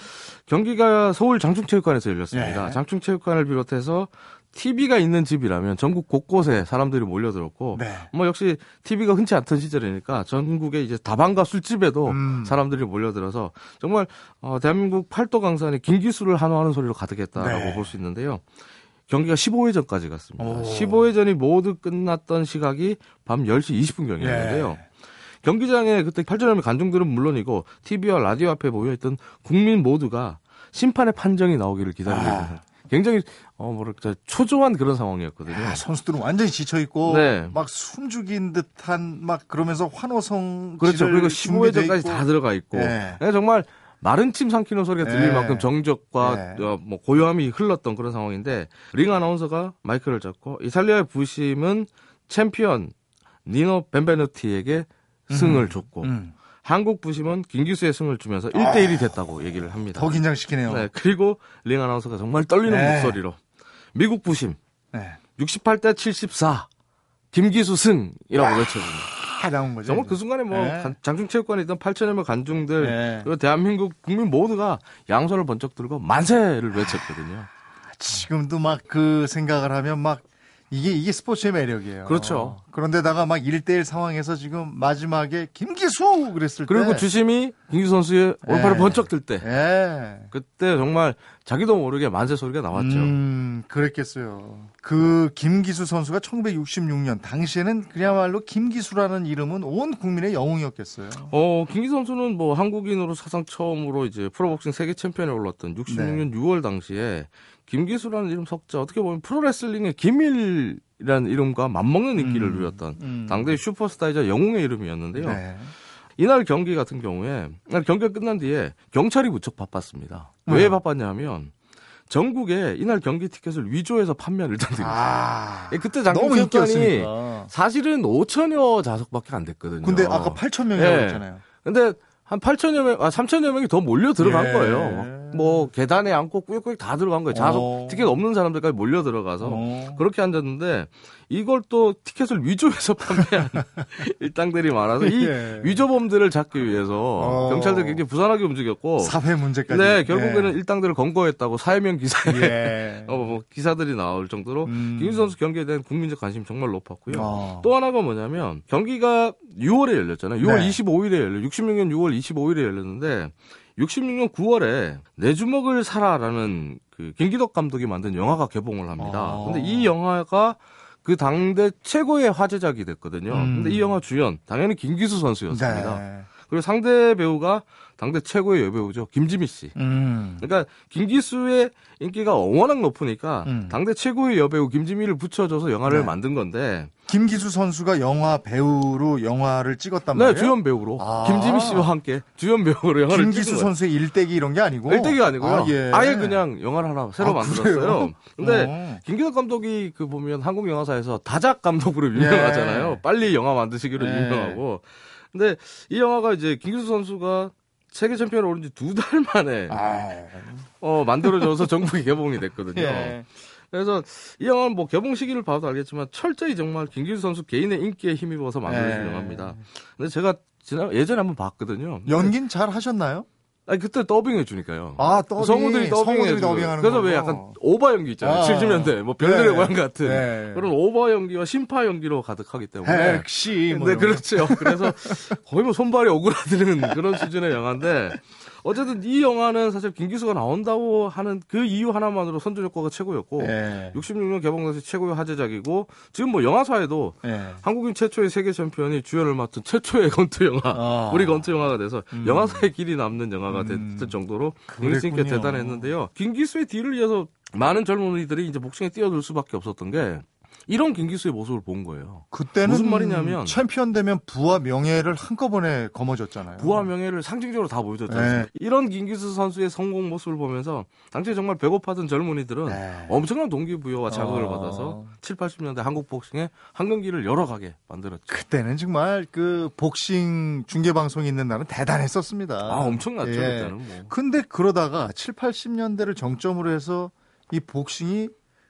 경기가 0.47 1.13
서울 1.13 1.39
장충체육관에서 1.39 2.11
열렸습니다. 2.11 2.67
네. 2.67 2.73
장충체육관을 2.73 3.47
비롯해서 3.47 4.09
TV가 4.55 4.99
있는 4.99 5.25
집이라면 5.25 5.77
전국 5.77 6.09
곳곳에 6.09 6.65
사람들이 6.65 7.05
몰려들었고 7.05 7.77
네. 7.81 7.93
뭐 8.13 8.27
역시 8.27 8.57
TV가 8.85 9.15
흔치 9.15 9.35
않던 9.35 9.59
시절이니까 9.59 10.25
전국에 10.25 10.83
이제 10.83 10.97
다방과 10.97 11.45
술집에도 11.45 12.09
음. 12.09 12.45
사람들이 12.47 12.85
몰려들어서 12.85 13.51
정말 13.81 14.07
어, 14.41 14.59
대한민국 14.61 15.09
팔도 15.09 15.41
강산에 15.41 15.79
김기수를 15.79 16.37
한호하는 16.37 16.73
소리로 16.73 16.95
가득했다라고 16.95 17.65
네. 17.65 17.75
볼수 17.75 17.97
있는데요. 17.97 18.41
경기가 19.07 19.35
15회전까지 19.35 20.09
갔습니다. 20.09 20.45
오. 20.45 20.63
15회전이 20.63 21.35
모두 21.35 21.75
끝났던 21.75 22.45
시각이 22.45 22.97
밤 23.25 23.45
10시 23.45 23.79
20분경이었는데요. 23.81 24.69
네. 24.77 24.89
경기장에 25.43 26.03
그때 26.05 26.23
8천여 26.23 26.55
명 26.55 26.61
관중들은 26.63 27.07
물론이고 27.07 27.65
TV와 27.85 28.19
라디오 28.19 28.51
앞에 28.51 28.71
모여있던 28.71 29.19
국민 29.43 29.83
모두가 29.83 30.39
심판의 30.73 31.13
판정이 31.13 31.59
나오기를 31.59 31.93
기다리고 31.93 32.27
아. 32.27 32.61
굉장히 32.95 33.23
어 33.57 33.73
뭐랄까 33.73 34.15
초조한 34.27 34.77
그런 34.77 34.95
상황이었거든요. 34.95 35.57
아, 35.57 35.75
선수들은 35.75 36.21
완전히 36.21 36.51
지쳐 36.51 36.79
있고 36.81 37.17
네. 37.17 37.49
막 37.53 37.69
숨죽인 37.69 38.53
듯한 38.53 39.19
막 39.21 39.49
그러면서 39.49 39.89
환호성 39.89 40.79
그렇죠. 40.79 41.07
그리고 41.07 41.27
15회전까지 41.27 42.05
다 42.05 42.25
들어가 42.25 42.53
있고 42.53 42.79
네. 42.79 43.17
네. 43.21 43.33
정말 43.33 43.65
마른 43.99 44.33
침 44.33 44.51
삼키는 44.51 44.85
소리가 44.85 45.11
들릴 45.11 45.29
네. 45.29 45.35
만큼 45.35 45.59
정적과 45.59 46.57
네. 46.57 46.65
어, 46.65 46.79
뭐 46.81 47.01
고요함이 47.01 47.49
흘렀던 47.49 47.97
그런 47.97 48.13
상황인데 48.13 48.69
링 48.93 49.13
아나운서가 49.13 49.73
마이크를 49.83 50.21
잡고 50.21 50.59
이탈리아의 50.63 51.05
부심은 51.05 51.87
챔피언 52.29 52.91
니노 53.47 53.87
벤베누티에게 53.91 54.85
승을 55.31 55.63
음. 55.63 55.69
줬고 55.69 56.03
음. 56.03 56.34
한국 56.65 57.03
부심은 57.03 57.43
김기수의 57.43 57.93
승을 57.93 58.17
주면서 58.17 58.49
1대1이 58.49 58.99
됐다고 58.99 59.45
얘기를 59.45 59.73
합니다. 59.73 60.01
더 60.01 60.09
긴장시키네요. 60.09 60.73
네, 60.73 60.89
그리고 60.93 61.39
링 61.65 61.83
아나운서가 61.83 62.17
정말 62.17 62.45
떨리는 62.45 62.77
네. 62.77 62.95
목소리로 62.95 63.35
미국 63.93 64.23
부심 64.23 64.55
네. 64.93 65.13
68대 65.39 65.95
74 65.95 66.67
김기수 67.33 67.77
승이라고 67.77 68.57
외쳐줍니다. 68.59 68.99
다 69.43 69.51
나온 69.51 69.75
거죠. 69.75 69.89
정말 69.89 70.07
그 70.07 70.17
순간에 70.17 70.43
뭐 70.43 70.59
네. 70.65 70.83
장충체육관에 71.03 71.63
있던 71.63 71.79
8천여 71.79 72.15
명 72.15 72.25
관중들 72.25 72.87
네. 72.87 73.21
그리고 73.23 73.37
대한민국 73.37 73.93
국민 74.01 74.31
모두가 74.31 74.79
양손을 75.11 75.45
번쩍 75.45 75.75
들고 75.75 75.99
만세를 75.99 76.75
외쳤거든요. 76.75 77.45
지금도 77.99 78.59
막 78.59 78.81
그 78.89 79.27
생각을 79.29 79.71
하면 79.71 79.99
막 79.99 80.23
이게 80.75 80.91
이게 80.91 81.13
스포츠의 81.13 81.53
매력이에요. 81.53 82.07
그렇죠. 82.07 82.57
그런데다가 82.73 83.27
막 83.27 83.39
1대1 83.39 83.85
상황에서 83.85 84.35
지금 84.35 84.73
마지막에 84.75 85.47
김기수 85.55 86.33
그랬을 86.35 86.67
그리고 86.67 86.85
때 86.85 86.87
그리고 86.87 86.97
주심이 86.97 87.53
김기수 87.71 87.91
선수의 87.91 88.35
예. 88.49 88.77
번쩍 88.77 89.09
들 89.09 89.21
때. 89.21 89.41
예. 89.45 90.27
그때 90.31 90.77
정말 90.77 91.15
자기도 91.45 91.77
모르게 91.77 92.09
만세 92.09 92.37
소리가 92.37 92.63
나왔죠. 92.63 92.97
음, 92.97 93.63
그랬겠어요. 93.69 94.67
그 94.81 95.29
김기수 95.35 95.85
선수가 95.85 96.21
1966년 96.21 97.21
당시에는 97.21 97.83
그야말로 97.91 98.41
김기수라는 98.41 99.27
이름은 99.27 99.63
온 99.63 99.95
국민의 99.95 100.33
영웅이었겠어요. 100.33 101.11
어, 101.33 101.67
김기수 101.71 101.93
선수는 101.97 102.39
뭐 102.39 102.55
한국인으로 102.55 103.15
사상 103.15 103.45
처음으로 103.45 104.07
이제 104.07 104.31
프로복싱 104.31 104.73
세계 104.73 104.95
챔피언에 104.95 105.31
올랐던 105.33 105.75
66년 105.75 106.31
네. 106.31 106.39
6월 106.39 106.63
당시에 106.63 107.27
김기수라는 107.67 108.31
이름 108.31 108.47
석자 108.47 108.81
어떻게 108.81 109.03
보면 109.03 109.21
프로레슬링의 109.21 109.95
김일이라는 109.95 111.31
이름과 111.31 111.69
맞먹는 111.69 112.21
인기를 112.21 112.49
음, 112.49 112.55
누렸던 112.55 112.97
음. 113.03 113.27
당대 113.29 113.55
슈퍼스타이자 113.59 114.29
영웅의 114.29 114.63
이름이었는데요. 114.65 115.29
네. 115.29 115.57
이날 116.17 116.45
경기 116.45 116.75
같은 116.75 117.01
경우에 117.01 117.49
경기가 117.87 118.09
끝난 118.09 118.39
뒤에 118.39 118.73
경찰이 118.93 119.31
무척 119.31 119.57
바빴습니다. 119.57 120.33
음. 120.49 120.55
왜 120.55 120.69
바빴냐면 120.69 121.53
전국에 122.09 122.77
이날 122.79 123.01
경기 123.01 123.29
티켓을 123.29 123.73
위조해서 123.73 124.15
판매를 124.15 124.53
일단. 124.53 124.87
아, 124.87 125.71
예, 125.73 125.79
그때 125.79 126.03
장기체육관이 126.03 127.03
사실은 127.49 128.03
5천여 128.03 128.85
좌석밖에 128.85 129.35
안 129.35 129.45
됐거든요. 129.45 129.83
근데 129.83 130.05
아까 130.05 130.33
8천 130.33 130.67
명이라고 130.67 130.97
네. 130.97 131.03
했잖아요. 131.05 131.39
근데 131.63 131.93
한 132.23 132.41
8천여 132.41 132.83
명, 132.83 132.97
아 133.01 133.09
3천여 133.11 133.53
명이 133.53 133.69
더 133.69 133.81
몰려 133.81 134.13
들어간 134.13 134.47
예. 134.47 134.53
거예요. 134.53 135.31
뭐 135.35 135.69
계단에 135.71 136.13
앉고 136.13 136.43
꾸역꾸역 136.43 136.79
다 136.79 136.97
들어간 136.97 137.25
거예요. 137.25 137.35
자석 137.35 137.61
어. 137.61 137.89
티켓 137.91 138.05
없는 138.05 138.35
사람들까지 138.35 138.73
몰려 138.73 139.03
들어가서 139.03 139.51
어. 139.53 139.95
그렇게 139.99 140.23
앉았는데 140.23 140.87
이걸 141.29 141.63
또 141.69 141.95
티켓을 142.05 142.45
위조해서 142.45 142.95
판매한 142.95 143.49
일당들이 144.21 144.71
많아서 144.73 145.07
이 145.07 145.27
예. 145.27 145.61
위조범들을 145.65 146.29
잡기 146.31 146.65
위해서 146.65 146.95
어. 146.95 147.49
경찰들이 147.51 147.87
굉장히 147.87 148.09
부산하게 148.09 148.45
움직였고 148.45 149.01
사회 149.01 149.35
문제까지 149.35 149.83
네 149.83 150.05
결국에는 150.05 150.55
예. 150.55 150.59
일당들을 150.59 150.95
검거했다고 150.95 151.57
사회명 151.57 151.99
기사에 151.99 152.35
예. 152.43 153.05
어, 153.09 153.17
뭐 153.17 153.43
기사들이 153.51 153.95
나올 153.95 154.29
정도로 154.29 154.65
음. 154.65 154.97
김윤 154.99 155.15
선수 155.15 155.37
경기에 155.37 155.65
대한 155.65 155.83
국민적 155.83 156.21
관심이 156.21 156.45
정말 156.45 156.71
높았고요. 156.71 157.17
어. 157.19 157.61
또 157.63 157.75
하나가 157.75 158.03
뭐냐면 158.03 158.63
경기가 158.69 159.33
6월에 159.59 159.95
열렸잖아요. 159.97 160.41
6월 160.41 160.59
네. 160.59 160.69
25일에 160.69 161.15
열려 161.15 161.49
66년 161.49 161.91
6월 161.91 162.19
25일에 162.19 162.63
열렸는데 162.63 163.31
66년 163.79 164.33
9월에 164.33 164.99
내 165.17 165.35
주먹을 165.35 165.85
사라라는 165.85 166.79
그 166.91 167.13
김기덕 167.17 167.53
감독이 167.53 167.87
만든 167.87 168.15
영화가 168.15 168.47
개봉을 168.49 168.89
합니다. 168.89 169.19
아. 169.19 169.45
근데 169.45 169.61
이 169.61 169.85
영화가 169.85 170.57
그 171.05 171.17
당대 171.17 171.71
최고의 171.83 172.33
화제작이 172.33 172.85
됐거든요. 172.87 173.35
음. 173.35 173.57
근데 173.57 173.71
이 173.71 173.81
영화 173.81 174.01
주연 174.01 174.39
당연히 174.47 174.75
김기수 174.75 175.21
선수였습니다. 175.21 175.99
네. 175.99 176.23
그리고 176.49 176.63
상대 176.63 177.15
배우가 177.15 177.63
당대 177.97 178.21
최고의 178.21 178.65
여배우죠. 178.65 179.07
김지미 179.13 179.47
씨. 179.47 179.71
음. 179.77 180.39
그러니까 180.41 180.69
김기수의 180.89 181.71
인기가 182.01 182.35
워낙 182.35 182.81
높으니까 182.81 183.45
음. 183.47 183.69
당대 183.71 183.93
최고의 183.93 184.39
여배우 184.39 184.69
김지미를 184.69 185.17
붙여줘서 185.17 185.71
영화를 185.71 186.01
네. 186.01 186.05
만든 186.05 186.35
건데 186.35 186.89
김기수 187.15 187.49
선수가 187.51 188.01
영화 188.01 188.39
배우로 188.39 189.23
영화를 189.23 189.77
찍었단 189.77 190.19
네, 190.19 190.25
말이에요? 190.25 190.35
네, 190.35 190.41
주연 190.41 190.65
배우로. 190.65 190.99
아~ 191.01 191.25
김지미 191.29 191.61
씨와 191.61 191.83
함께 191.83 192.23
주연 192.35 192.65
배우로 192.65 193.03
영화를 193.03 193.23
김기수 193.27 193.57
선수의 193.57 193.93
일대기 193.93 194.35
이런 194.35 194.53
게 194.53 194.61
아니고? 194.61 194.93
일대기가 194.93 195.27
아니고요. 195.27 195.53
아, 195.93 196.07
예. 196.07 196.17
그냥 196.17 196.61
영화를 196.61 196.91
하나 196.91 197.09
새로 197.15 197.31
아, 197.31 197.33
만들었어요. 197.35 198.11
근데 198.37 198.67
어. 198.69 198.99
김기덕 199.07 199.33
감독이 199.33 199.93
그 199.95 200.09
보면 200.09 200.43
한국 200.43 200.69
영화사에서 200.69 201.19
다작 201.19 201.63
감독으로 201.63 202.09
유명하잖아요. 202.09 202.91
예. 202.97 203.01
빨리 203.01 203.33
영화 203.37 203.55
만드시기로 203.55 204.05
예. 204.09 204.11
유명하고. 204.11 204.81
근데 205.31 205.55
이 205.91 206.01
영화가 206.01 206.33
이제 206.33 206.57
김기수 206.61 206.87
선수가 206.89 207.51
세계 207.93 208.17
챔피언을 208.17 208.49
오른 208.49 208.61
지 208.63 208.71
두 208.71 208.93
달 208.93 209.25
만에 209.33 209.69
아. 209.71 210.09
어, 210.81 211.05
만들어져서 211.07 211.67
전국이 211.67 212.03
개봉이 212.03 212.41
됐거든요. 212.41 212.83
예. 212.83 213.25
그래서 213.75 214.03
이 214.39 214.47
영화는 214.47 214.77
뭐 214.77 214.87
개봉 214.87 215.17
시기를 215.17 215.43
봐도 215.43 215.67
알겠지만 215.67 216.07
철저히 216.13 216.55
정말 216.55 216.87
김기수 216.87 217.21
선수 217.21 217.43
개인의 217.43 217.81
인기에 217.81 218.15
힘입어서 218.15 218.61
만들어진 218.61 219.03
예. 219.03 219.07
영화입니다. 219.09 219.57
근데 219.97 220.09
제가 220.09 220.35
지난 220.63 220.93
예전에 220.93 221.19
한번 221.19 221.35
봤거든요. 221.35 222.01
연기는 222.09 222.49
잘 222.49 222.71
하셨나요? 222.71 223.25
아니 223.67 223.81
그때 223.81 224.05
더빙 224.07 224.39
해 224.39 224.45
주니까요. 224.45 224.95
아 224.99 225.23
더빙. 225.29 225.45
성우들이 225.45 225.89
더빙 225.91 226.39
더빙하는 226.41 226.83
그래서 226.83 227.01
왜 227.01 227.15
약간 227.15 227.53
오바 227.61 227.95
연기 227.95 228.13
있잖아요. 228.13 228.43
아. 228.43 228.47
70년대 228.47 229.03
뭐 229.03 229.15
별들의 229.15 229.47
네. 229.49 229.55
고향 229.57 229.73
같은 229.73 230.07
네. 230.09 230.53
그런 230.55 230.71
오바 230.71 231.11
연기와 231.11 231.45
신파 231.45 231.87
연기로 231.87 232.23
가득하기 232.23 232.67
때문에. 232.69 233.15
역시. 233.17 233.75
뭐 233.79 233.89
네 233.89 233.97
그렇죠. 233.97 234.47
그래서 234.59 234.93
거의 235.47 235.65
뭐 235.65 235.73
손발이 235.73 236.11
오그라드는 236.11 236.95
그런 236.95 237.17
수준의 237.17 237.51
영화인데 237.53 238.11
어쨌든 238.65 239.05
이 239.05 239.23
영화는 239.23 239.71
사실 239.71 239.93
김기수가 239.93 240.33
나온다고 240.33 241.09
하는 241.09 241.41
그 241.47 241.65
이유 241.65 241.91
하나만으로 241.91 242.39
선전 242.39 242.63
효과가 242.63 242.89
최고였고 242.89 243.43
네. 243.43 243.93
66년 243.95 244.43
개봉해서 244.43 244.81
최고의 244.81 245.15
화제작이고 245.15 245.87
지금 246.13 246.31
뭐 246.31 246.43
영화사에도 246.43 247.13
네. 247.23 247.53
한국인 247.61 247.93
최초의 247.93 248.31
세계 248.31 248.53
챔피언이 248.53 249.03
주연을 249.03 249.35
맡은 249.35 249.63
최초의 249.63 250.09
권투 250.09 250.47
영화 250.47 250.61
어. 250.65 251.11
우리 251.13 251.27
권투 251.27 251.53
영화가 251.53 251.77
돼서 251.77 252.03
음. 252.15 252.25
영화사의 252.27 252.73
길이 252.73 252.97
남는 252.97 253.33
영화가 253.33 253.61
음. 253.61 253.93
됐을 253.93 254.09
정도로 254.09 254.55
음. 254.81 254.93
대단했는데요. 255.25 256.09
김기수의 256.15 256.65
뒤를 256.65 256.95
이어서 256.95 257.29
많은 257.53 257.85
젊은이들이 257.85 258.47
이제 258.49 258.59
복싱에 258.59 258.89
뛰어들 258.89 259.23
수밖에 259.23 259.59
없었던 259.59 259.91
게 259.91 260.21
이런 260.67 260.93
김기수의 260.93 261.33
모습을 261.33 261.61
본 261.61 261.85
거예요. 261.85 262.25
그때는 262.31 262.71
무슨 262.71 262.91
말이냐면 262.91 263.47
챔피언 263.47 263.93
되면 263.93 264.19
부와 264.27 264.59
명예를 264.61 265.15
한꺼번에 265.15 265.89
거머쥐었잖아요. 265.93 266.59
부와 266.59 266.83
명예를 266.83 267.23
상징적으로 267.23 267.69
다 267.69 267.83
보여줬잖아요. 267.83 268.43
네. 268.43 268.49
이런 268.61 268.89
김기수 268.89 269.35
선수의 269.35 269.71
성공 269.71 270.09
모습을 270.09 270.37
보면서 270.37 270.85
당시에 271.11 271.35
정말 271.35 271.57
배고파던 271.57 272.09
젊은이들은 272.09 272.67
네. 272.67 273.07
엄청난 273.09 273.49
동기부여와 273.49 274.11
자극을 274.11 274.45
어... 274.45 274.49
받아서 274.49 275.05
7, 275.21 275.37
80년대 275.37 275.83
한국 275.83 276.09
복싱에 276.09 276.49
한 276.73 276.89
경기를 276.89 277.25
여러 277.25 277.47
가게 277.47 277.75
만들었죠. 277.89 278.25
그때는 278.27 278.77
정말 278.77 279.27
그 279.31 279.69
복싱 279.77 280.65
중계 280.67 280.93
방송이 280.93 281.29
있는 281.29 281.49
날은 281.49 281.67
대단했었습니다. 281.67 282.55
아, 282.55 282.81
엄청났죠, 282.81 283.31
예. 283.31 283.35
그때는 283.35 283.77
뭐. 283.77 283.87
근데 284.09 284.43
그러다가 284.49 285.09
7, 285.15 285.35
80년대를 285.35 286.17
정점으로 286.17 286.71
해서 286.71 287.11
이 287.53 287.61
복싱이 287.61 288.29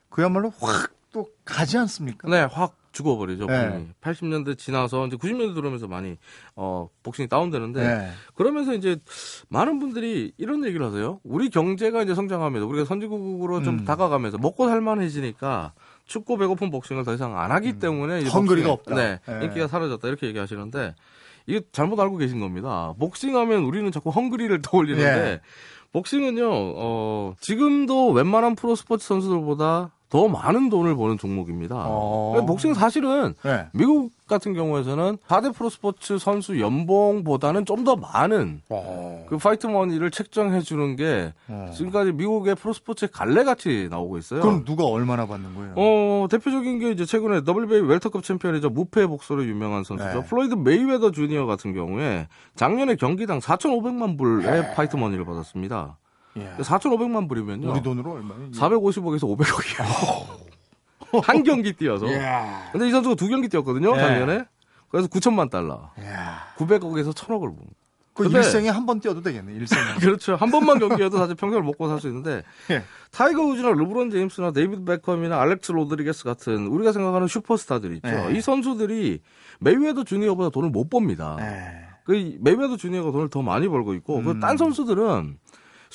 그야말로 0.09 0.51
확 0.59 0.94
또 1.15 1.29
가지 1.45 1.77
않습니까? 1.77 2.27
네, 2.27 2.41
확 2.41 2.75
죽어버리죠. 2.91 3.45
네. 3.45 3.87
80년대 4.01 4.57
지나서 4.57 5.07
이제 5.07 5.15
90년대 5.15 5.55
들어오면서 5.55 5.87
많이 5.87 6.17
어 6.57 6.89
복싱이 7.03 7.29
다운되는데 7.29 7.81
네. 7.81 8.09
그러면서 8.35 8.73
이제 8.73 8.97
많은 9.47 9.79
분들이 9.79 10.33
이런 10.37 10.65
얘기를 10.65 10.85
하세요. 10.85 11.21
우리 11.23 11.49
경제가 11.49 12.03
이제 12.03 12.13
성장하면서 12.13 12.67
우리가 12.67 12.83
선진국으로 12.83 13.63
좀 13.63 13.79
음. 13.79 13.85
다가가면서 13.85 14.39
먹고 14.39 14.67
살만해지니까 14.67 15.73
축구 16.05 16.37
배고픈 16.37 16.69
복싱을 16.69 17.05
더 17.05 17.13
이상 17.13 17.39
안 17.39 17.51
하기 17.51 17.69
음. 17.69 17.79
때문에 17.79 18.25
헝그리가 18.25 18.69
없다. 18.69 18.95
네, 18.95 19.19
네, 19.25 19.45
인기가 19.45 19.67
사라졌다 19.69 20.05
이렇게 20.05 20.27
얘기하시는데 20.27 20.95
이게 21.47 21.61
잘못 21.71 21.97
알고 21.97 22.17
계신 22.17 22.41
겁니다. 22.41 22.93
복싱하면 22.99 23.63
우리는 23.63 23.89
자꾸 23.93 24.09
헝그리를 24.09 24.61
떠올리는데 24.61 25.21
네. 25.21 25.41
복싱은요, 25.93 26.49
어, 26.51 27.35
지금도 27.39 28.11
웬만한 28.11 28.55
프로 28.55 28.75
스포츠 28.75 29.07
선수들보다 29.07 29.93
더 30.09 30.27
많은 30.27 30.69
돈을 30.69 30.95
버는 30.95 31.17
종목입니다. 31.17 31.75
어... 31.87 32.43
복싱 32.47 32.73
사실은 32.73 33.33
네. 33.43 33.67
미국 33.73 34.11
같은 34.27 34.53
경우에서는 34.53 35.17
4대 35.27 35.53
프로스포츠 35.53 36.17
선수 36.17 36.59
연봉보다는 36.59 37.65
좀 37.65 37.85
더 37.85 37.95
많은 37.95 38.61
어... 38.69 39.25
그 39.29 39.37
파이트 39.37 39.67
머니를 39.67 40.09
책정해 40.09 40.61
주는 40.61 40.95
게 40.95 41.33
어... 41.47 41.69
지금까지 41.75 42.13
미국의 42.13 42.55
프로스포츠의 42.55 43.09
관례같이 43.11 43.87
나오고 43.91 44.17
있어요. 44.17 44.41
그럼 44.41 44.63
누가 44.65 44.85
얼마나 44.85 45.27
받는 45.27 45.53
거예요? 45.55 45.73
어, 45.75 46.27
대표적인 46.31 46.79
게 46.79 46.91
이제 46.91 47.05
최근에 47.05 47.41
WBA 47.47 47.81
웰터급 47.81 48.23
챔피언이자 48.23 48.69
무패 48.69 49.05
복서로 49.07 49.45
유명한 49.45 49.83
선수죠. 49.83 50.21
네. 50.21 50.25
플로이드 50.25 50.55
메이웨더 50.55 51.11
주니어 51.11 51.45
같은 51.45 51.73
경우에 51.73 52.27
작년에 52.55 52.95
경기당 52.95 53.39
4,500만 53.39 54.17
불의 54.17 54.49
네. 54.61 54.73
파이트 54.73 54.95
머니를 54.95 55.25
받았습니다. 55.25 55.97
예. 56.37 56.55
4,500만 56.59 57.27
불이면요. 57.29 57.71
우리 57.71 57.81
돈으로 57.81 58.13
얼마예요? 58.13 58.51
450억에서 58.51 59.21
500억이에요. 59.37 61.23
한 61.23 61.43
경기 61.43 61.73
뛰어서. 61.73 62.07
예. 62.07 62.21
근데 62.71 62.87
이 62.87 62.91
선수가 62.91 63.15
두 63.15 63.27
경기 63.27 63.47
뛰었거든요, 63.47 63.93
예. 63.95 63.99
작년에. 63.99 64.45
그래서 64.89 65.07
9천만 65.07 65.49
달러. 65.49 65.91
예. 65.99 66.03
900억에서 66.57 67.13
1,000억을 67.13 67.41
번. 67.55 67.57
그 68.13 68.25
일생에 68.29 68.69
한 68.69 68.85
번 68.85 69.01
뛰어도 69.01 69.21
되겠네, 69.21 69.53
일생에. 69.53 69.95
그렇죠. 69.99 70.35
한 70.35 70.49
번만 70.49 70.79
경기해도 70.79 71.17
사실 71.17 71.35
평생을 71.35 71.63
먹고 71.63 71.87
살 71.89 71.99
수 71.99 72.07
있는데, 72.07 72.43
예. 72.71 72.83
타이거 73.11 73.41
우즈나 73.43 73.69
르브론 73.71 74.09
제임스나 74.09 74.51
데이비드 74.51 74.83
베컴이나 74.85 75.39
알렉스 75.41 75.71
로드리게스 75.73 76.23
같은 76.23 76.67
우리가 76.67 76.91
생각하는 76.93 77.27
슈퍼스타들 77.27 77.93
있죠. 77.97 78.07
예. 78.09 78.31
이 78.37 78.41
선수들이 78.41 79.19
메이웨더 79.59 80.03
주니어보다 80.05 80.49
돈을 80.49 80.69
못 80.69 80.89
법니다. 80.89 81.37
예. 81.41 81.85
그 82.05 82.37
메이웨더 82.39 82.77
주니어가 82.77 83.11
돈을 83.11 83.29
더 83.29 83.41
많이 83.41 83.67
벌고 83.67 83.93
있고, 83.95 84.21
그 84.21 84.31
음. 84.31 84.33
그딴 84.39 84.55
선수들은 84.57 85.37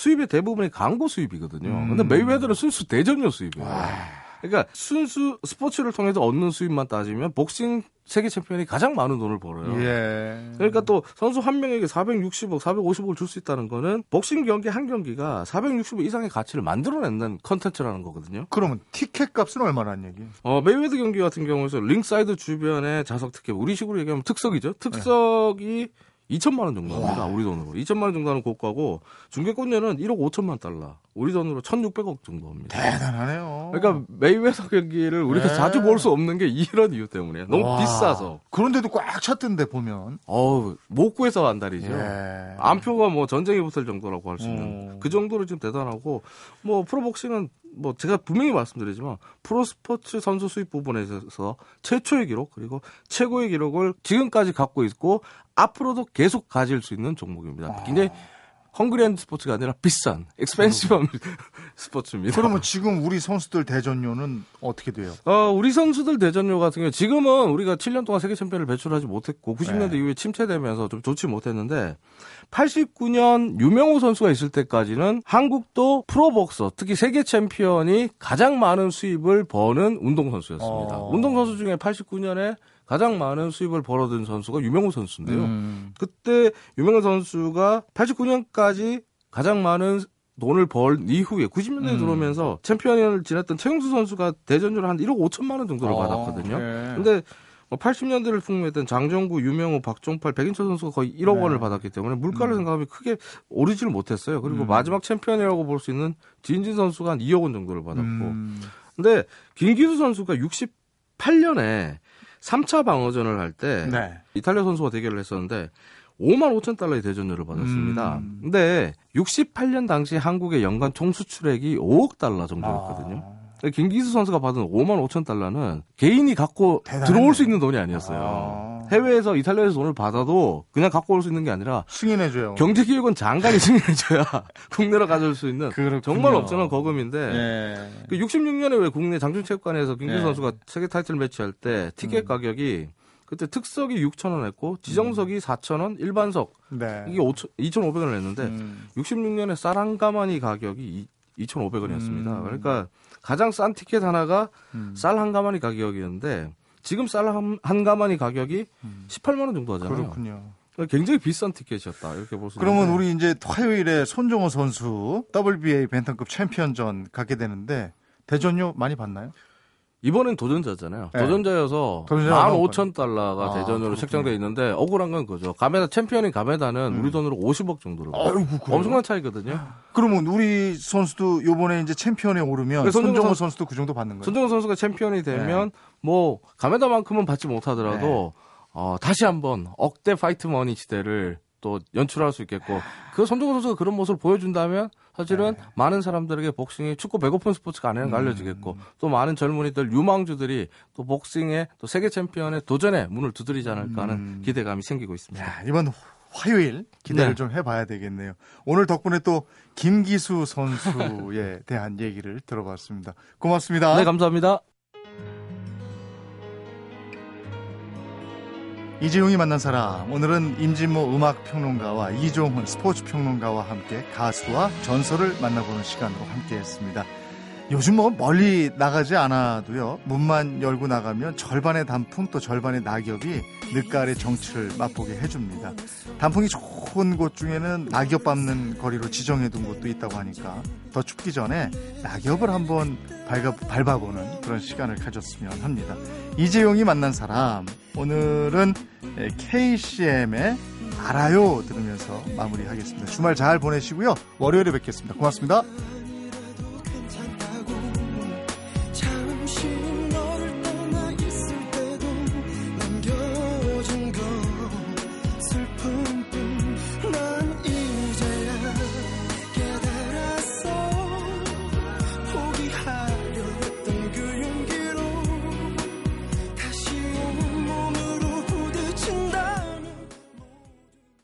수입의 0.01 0.29
대부분이 0.29 0.71
광고 0.71 1.09
수입이거든요. 1.09 1.69
음. 1.69 1.89
근데 1.89 2.05
메이웨더는 2.05 2.55
순수 2.55 2.87
대전료 2.87 3.29
수입이에요. 3.31 3.69
와. 3.69 3.87
그러니까 4.41 4.65
순수 4.73 5.39
스포츠를 5.45 5.93
통해서 5.93 6.23
얻는 6.23 6.51
수입만 6.51 6.89
따지면 6.89 7.33
복싱 7.35 7.83
세계 8.07 8.31
챔피언이 8.31 8.65
가장 8.65 8.95
많은 8.95 9.19
돈을 9.19 9.39
벌어요. 9.39 9.79
예. 9.83 10.51
그러니까 10.57 10.81
또 10.81 11.03
선수 11.15 11.41
한 11.41 11.61
명에게 11.61 11.85
460억, 11.85 12.59
450억을 12.59 13.15
줄 13.17 13.29
수 13.29 13.39
있다는 13.39 13.69
거는 13.69 14.03
복싱 14.09 14.47
경기 14.47 14.69
한 14.69 14.87
경기가 14.87 15.45
460억 15.47 16.05
이상의 16.05 16.31
가치를 16.31 16.63
만들어낸다는 16.63 17.39
컨텐츠라는 17.43 18.03
거거든요. 18.03 18.47
그러면 18.49 18.81
티켓 18.93 19.35
값은 19.35 19.61
얼마라는 19.61 20.09
얘기? 20.09 20.23
어, 20.43 20.63
메이웨더 20.63 20.97
경기 20.97 21.19
같은 21.21 21.47
경우에서 21.47 21.79
링사이드 21.79 22.37
주변에 22.37 23.05
좌석 23.05 23.33
티켓, 23.33 23.53
우리 23.53 23.75
식으로 23.77 24.01
얘기하면 24.01 24.23
특석이죠. 24.25 24.73
특석이 24.81 25.65
네. 25.67 26.10
2천만 26.31 26.61
원 26.61 26.75
정도 26.75 26.95
합니다. 26.95 27.27
우리 27.27 27.43
돈으로. 27.45 27.73
2천만 27.73 28.03
원 28.05 28.13
정도 28.15 28.31
하는 28.31 28.43
고가고 28.43 29.01
중계권료는 29.31 29.97
1억 29.99 30.19
5천만 30.31 30.61
달러. 30.61 30.97
우리 31.15 31.33
돈으로 31.33 31.61
1,600억 31.61 32.23
정도 32.25 32.49
합니다. 32.49 32.79
대단하네요. 32.81 33.73
그러니까 33.75 34.05
메이웨더 34.09 34.69
경기를 34.69 35.23
우리가 35.25 35.49
네. 35.49 35.55
자주 35.55 35.83
볼 35.83 35.99
수 35.99 36.09
없는 36.11 36.39
게 36.39 36.47
이런 36.47 36.95
이유 36.95 37.09
때문에 37.09 37.45
너무 37.47 37.65
와. 37.65 37.79
비싸서. 37.81 38.41
그런데도 38.51 38.89
꽉 38.91 39.21
찼던데 39.21 39.67
보면. 39.67 40.19
어우, 40.27 40.77
못 40.89 41.15
구해서 41.15 41.47
안달이죠. 41.49 41.93
예. 41.93 42.55
암표가 42.59 43.09
뭐 43.09 43.27
전쟁이 43.27 43.61
붙을 43.61 43.85
정도라고 43.85 44.31
할 44.31 44.39
수 44.39 44.49
있는 44.49 44.63
음. 44.63 45.01
그 45.01 45.11
정도로 45.11 45.45
지금 45.47 45.59
대단하고 45.59 46.23
뭐 46.63 46.85
프로복싱은 46.85 47.49
뭐 47.73 47.95
제가 47.97 48.19
분명히 48.19 48.53
말씀드리지만 48.53 49.17
프로스포츠 49.43 50.21
선수 50.21 50.49
수입 50.49 50.71
부분에 50.71 51.03
있어서 51.03 51.57
최초의 51.83 52.27
기록 52.27 52.51
그리고 52.51 52.81
최고의 53.09 53.51
기록을 53.51 53.95
지금까지 54.03 54.53
갖고 54.53 54.85
있고 54.85 55.23
앞으로도 55.55 56.07
계속 56.13 56.49
가질 56.49 56.83
수 56.83 56.95
있는 56.95 57.17
종목입니다. 57.17 57.69
아. 57.69 57.85
굉장히 57.85 58.11
헝그리한 58.79 59.17
스포츠가 59.17 59.55
아니라 59.55 59.75
비싼, 59.83 60.27
엑스펜시브한 60.39 61.09
스포츠입니다. 61.77 62.35
그러면 62.37 62.63
지금 62.63 63.05
우리 63.05 63.19
선수들 63.21 63.65
대전료는 63.65 64.45
어떻게 64.61 64.91
돼요? 64.91 65.13
어, 65.25 65.51
우리 65.51 65.73
선수들 65.73 66.19
대전료 66.19 66.59
같은 66.59 66.81
경우 66.83 66.91
지금은 66.91 67.51
우리가 67.51 67.77
7년 67.77 68.07
동안 68.07 68.21
세계 68.21 68.35
챔피언을 68.35 68.67
배출하지 68.67 69.07
못했고 69.07 69.57
90년대 69.57 69.91
네. 69.91 69.99
이후에 69.99 70.15
침체되면서 70.15 70.89
좀 70.89 71.03
좋지 71.03 71.27
못했는데 71.27 71.97
89년 72.51 73.61
유명호 73.61 74.01
선수가 74.01 74.31
있을 74.31 74.49
때까지는 74.49 75.23
한국도 75.25 76.05
프로복서, 76.07 76.73
특히 76.77 76.95
세계 76.95 77.23
챔피언이 77.23 78.09
가장 78.19 78.59
많은 78.59 78.91
수입을 78.91 79.45
버는 79.45 79.99
운동선수였습니다. 80.01 80.97
어. 80.97 81.11
운동선수 81.13 81.57
중에 81.59 81.77
89년에 81.77 82.57
가장 82.91 83.19
많은 83.19 83.53
수입을 83.53 83.83
벌어든 83.83 84.25
선수가 84.25 84.63
유명호 84.63 84.91
선수인데요. 84.91 85.39
음. 85.45 85.95
그때 85.97 86.51
유명호 86.77 87.03
선수가 87.03 87.85
89년까지 87.95 89.05
가장 89.31 89.63
많은 89.63 90.01
돈을 90.41 90.67
벌 90.67 90.99
이후에 91.09 91.47
90년대에 91.47 91.93
음. 91.93 91.99
들어오면서 91.99 92.59
챔피언을 92.63 93.23
지냈던 93.23 93.59
최용수 93.59 93.91
선수가 93.91 94.33
대전주로 94.45 94.89
한 94.89 94.97
1억 94.97 95.17
5천만 95.21 95.61
원 95.61 95.69
정도를 95.69 95.95
어, 95.95 95.99
받았거든요. 95.99 96.59
네. 96.59 96.93
근데 96.97 97.23
80년대를 97.71 98.43
풍미했던 98.43 98.87
장정구, 98.87 99.41
유명우, 99.43 99.83
박종팔, 99.83 100.33
백인철 100.33 100.67
선수가 100.67 100.91
거의 100.91 101.13
1억 101.17 101.37
네. 101.37 101.43
원을 101.43 101.61
받았기 101.61 101.91
때문에 101.91 102.17
물가를 102.17 102.55
음. 102.55 102.57
생각하면 102.57 102.87
크게 102.89 103.19
오르지를 103.51 103.93
못했어요. 103.93 104.43
그리고 104.43 104.65
음. 104.65 104.67
마지막 104.67 105.05
챔피언이라고 105.05 105.65
볼 105.65 105.79
수 105.79 105.93
있는 105.93 106.15
진진 106.43 106.75
선수가 106.75 107.09
한 107.13 107.19
2억 107.21 107.41
원 107.41 107.53
정도를 107.53 107.85
받았고. 107.85 108.03
음. 108.03 108.61
근데 108.97 109.23
김기수 109.55 109.97
선수가 109.97 110.35
68년에 111.19 111.99
3차 112.41 112.85
방어전을 112.85 113.39
할때 113.39 113.87
네. 113.91 114.19
이탈리아 114.35 114.65
선수와 114.65 114.91
대결을 114.91 115.19
했었는데 115.19 115.71
5만 116.21 116.61
5천 116.61 116.77
달러의 116.77 117.01
대전료를 117.03 117.47
받았습니다. 117.47 118.19
음. 118.19 118.39
근데 118.43 118.93
68년 119.17 119.89
당시 119.89 120.17
한국의 120.17 120.63
연간 120.63 120.93
총 120.93 121.13
수출액이 121.13 121.77
5억 121.77 122.19
달러 122.19 122.47
정도였거든요. 122.47 123.23
아. 123.25 123.40
김기수 123.69 124.11
선수가 124.13 124.39
받은 124.39 124.63
5만 124.71 125.07
5천 125.07 125.27
달러는 125.27 125.83
개인이 125.97 126.35
갖고 126.35 126.83
대단하네. 126.85 127.13
들어올 127.13 127.35
수 127.35 127.43
있는 127.43 127.59
돈이 127.59 127.77
아니었어요. 127.77 128.19
아. 128.23 128.81
해외에서 128.91 129.37
이탈리아에서 129.37 129.75
돈을 129.75 129.93
받아도 129.95 130.65
그냥 130.73 130.91
갖고 130.91 131.15
올 131.15 131.23
수 131.23 131.29
있는 131.29 131.45
게 131.45 131.51
아니라 131.51 131.85
승인해줘요. 131.89 132.55
경제기획원 132.57 133.15
장관이 133.15 133.59
승인해줘야 133.61 134.25
국내로 134.73 135.07
가져올 135.07 135.35
수 135.35 135.49
있는 135.49 135.69
그렇군요. 135.71 136.01
정말 136.01 136.35
엄청난 136.35 136.69
거금인데 136.69 137.19
예. 137.19 137.91
그 138.09 138.17
66년에 138.17 138.81
왜 138.81 138.89
국내 138.89 139.19
장충체육관에서 139.19 139.95
김기수 139.97 140.19
네. 140.19 140.25
선수가 140.25 140.53
세계 140.67 140.87
타이틀 140.89 141.17
매치할 141.17 141.53
때 141.53 141.93
티켓 141.97 142.21
음. 142.21 142.25
가격이 142.27 142.89
그때 143.27 143.47
특석이 143.47 144.05
6천 144.07 144.33
원 144.33 144.45
했고 144.45 144.77
지정석이 144.83 145.39
4천 145.39 145.81
원, 145.81 145.97
일반석 146.01 146.53
네. 146.71 147.05
이게 147.09 147.19
5천, 147.21 147.49
2,500원을 147.61 148.17
했는데 148.17 148.43
음. 148.43 148.89
66년에 148.97 149.55
쌀한 149.55 149.99
가마니 149.99 150.41
가격이 150.41 151.07
2,500원이었습니다. 151.39 152.27
음. 152.27 152.43
그러니까 152.43 152.89
가장 153.23 153.51
싼 153.51 153.75
티켓 153.75 154.03
하나가 154.03 154.49
음. 154.75 154.95
쌀한 154.97 155.33
가마니 155.33 155.61
가격이었는데 155.61 156.53
지금 156.83 157.07
쌀한 157.07 157.85
가마니 157.85 158.17
가격이 158.17 158.67
음. 158.85 159.05
18만 159.09 159.41
원 159.41 159.55
정도 159.55 159.75
하잖아요. 159.75 159.97
그렇군요. 159.97 160.53
그러니까 160.75 160.97
굉장히 160.97 161.19
비싼 161.19 161.53
티켓이었다 161.53 162.15
이렇게 162.15 162.37
볼수 162.37 162.59
있는데. 162.59 162.59
그러면 162.59 162.95
우리 162.95 163.13
이제 163.13 163.35
화요일에 163.43 164.05
손정호 164.05 164.49
선수 164.49 165.25
WBA 165.35 165.89
벤턴급 165.89 166.29
챔피언전 166.29 167.09
가게 167.13 167.37
되는데 167.37 167.93
대전료 168.27 168.73
많이 168.77 168.97
받나요? 168.97 169.33
이번엔 170.03 170.37
도전자잖아요. 170.37 171.11
네. 171.13 171.21
도전자여서 171.21 172.07
도전자가 172.09 172.51
15,000달러가 172.53 173.41
아, 173.51 173.55
대전으로. 173.55 173.97
책정돼 173.97 174.33
있는데 174.35 174.71
억울한 174.71 175.11
건 175.11 175.27
그죠. 175.27 175.53
가메다 175.53 175.89
챔피언인 175.89 176.33
가메다는 176.33 176.95
음. 176.95 177.03
우리 177.03 177.11
돈으로 177.11 177.37
50억 177.37 177.81
정도로 177.81 178.13
아이고? 178.15 178.41
엄청난 178.75 179.03
차이거든요. 179.03 179.61
그러면 179.93 180.27
우리 180.27 180.75
선수도 180.75 181.45
요번에 181.45 181.83
이제 181.83 181.93
챔피언에 181.95 182.41
오르면 182.41 182.85
그 182.85 182.91
손정오 182.91 183.15
손정오 183.15 183.29
선- 183.29 183.35
선수 183.51 183.59
도 183.59 183.67
그 183.67 183.75
정도 183.75 183.93
받는 183.93 184.17
거예요? 184.17 184.25
손정오 184.25 184.49
선수가 184.49 184.75
챔피언이 184.75 185.23
되면 185.23 185.71
네. 185.71 185.79
뭐 186.01 186.41
가메다만큼은 186.57 187.27
받지 187.27 187.47
못하더라도 187.47 188.33
어, 188.73 188.97
다시 189.01 189.25
한번 189.25 189.67
억대 189.77 190.15
파이트 190.15 190.47
머니 190.47 190.75
시대를 190.77 191.39
또 191.61 191.79
연출할 191.95 192.33
수 192.33 192.41
있겠고 192.43 192.81
그 193.15 193.27
손정오 193.27 193.53
선수가 193.55 193.75
그런 193.75 193.95
모습을 193.97 194.19
보여준다면 194.19 194.89
사실은 195.23 195.55
네. 195.55 195.63
많은 195.75 196.03
사람들에게 196.03 196.53
복싱이 196.53 196.97
춥고 196.97 197.19
배고픈 197.19 197.53
스포츠가 197.53 197.91
아니라는 197.91 198.11
걸 198.11 198.21
음. 198.21 198.27
알려지겠고 198.27 198.77
또 198.99 199.09
많은 199.09 199.37
젊은이들 199.37 199.93
유망주들이 199.93 200.69
또 200.95 201.05
복싱에 201.05 201.69
또 201.79 201.87
세계 201.87 202.09
챔피언의 202.09 202.63
도전에 202.67 203.07
문을 203.07 203.33
두드리지 203.33 203.69
않을까 203.69 204.03
하는 204.03 204.15
음. 204.15 204.43
기대감이 204.45 204.83
생기고 204.83 205.15
있습니다. 205.15 205.45
야, 205.45 205.63
이번 205.67 205.93
화요일 206.31 206.85
기대를 207.03 207.31
네. 207.31 207.35
좀 207.35 207.51
해봐야 207.51 207.85
되겠네요. 207.85 208.35
오늘 208.65 208.87
덕분에 208.87 209.19
또 209.21 209.47
김기수 209.75 210.45
선수에 210.47 211.61
대한 211.67 211.99
얘기를 212.01 212.41
들어봤습니다. 212.41 213.15
고맙습니다. 213.39 213.97
네, 213.97 214.05
감사합니다. 214.05 214.61
이재용이 219.03 219.39
만난 219.39 219.59
사람 219.59 220.13
오늘은 220.13 220.61
임진모 220.61 221.17
음악 221.17 221.43
평론가와 221.45 222.11
이종훈 222.11 222.67
스포츠 222.67 223.03
평론가와 223.05 223.63
함께 223.63 224.05
가수와 224.15 224.71
전설을 224.83 225.37
만나보는 225.41 225.83
시간으로 225.83 226.23
함께했습니다. 226.27 227.20
요즘 227.71 227.97
뭐 227.97 228.11
멀리 228.11 228.71
나가지 228.77 229.15
않아도요 229.15 230.01
문만 230.05 230.61
열고 230.61 230.89
나가면 230.89 231.37
절반의 231.37 231.87
단풍 231.87 232.27
또 232.27 232.41
절반의 232.41 232.83
낙엽이 232.83 233.43
늦가을의 233.73 234.17
정취를 234.17 234.71
맛보게 234.77 235.13
해줍니다. 235.13 235.73
단풍이 236.19 236.49
좋은 236.49 237.17
곳 237.17 237.37
중에는 237.37 237.89
낙엽 237.91 238.25
밟는 238.25 238.79
거리로 238.79 239.09
지정해둔 239.11 239.65
곳도 239.65 239.87
있다고 239.87 240.17
하니까 240.17 240.61
더 240.93 241.03
춥기 241.03 241.33
전에 241.33 241.71
낙엽을 242.03 242.51
한번 242.51 242.99
밟아, 243.29 243.55
밟아보는 243.55 244.41
그런 244.41 244.59
시간을 244.59 244.97
가졌으면 244.97 245.61
합니다. 245.63 245.95
이재용이 246.37 246.83
만난 246.83 247.13
사람 247.13 247.67
오늘은 247.97 248.75
KCM의 249.39 250.57
알아요 251.07 251.63
들으면서 251.67 252.21
마무리하겠습니다. 252.37 253.07
주말 253.07 253.37
잘 253.37 253.61
보내시고요. 253.61 254.15
월요일에 254.39 254.73
뵙겠습니다. 254.73 255.15
고맙습니다. 255.15 255.63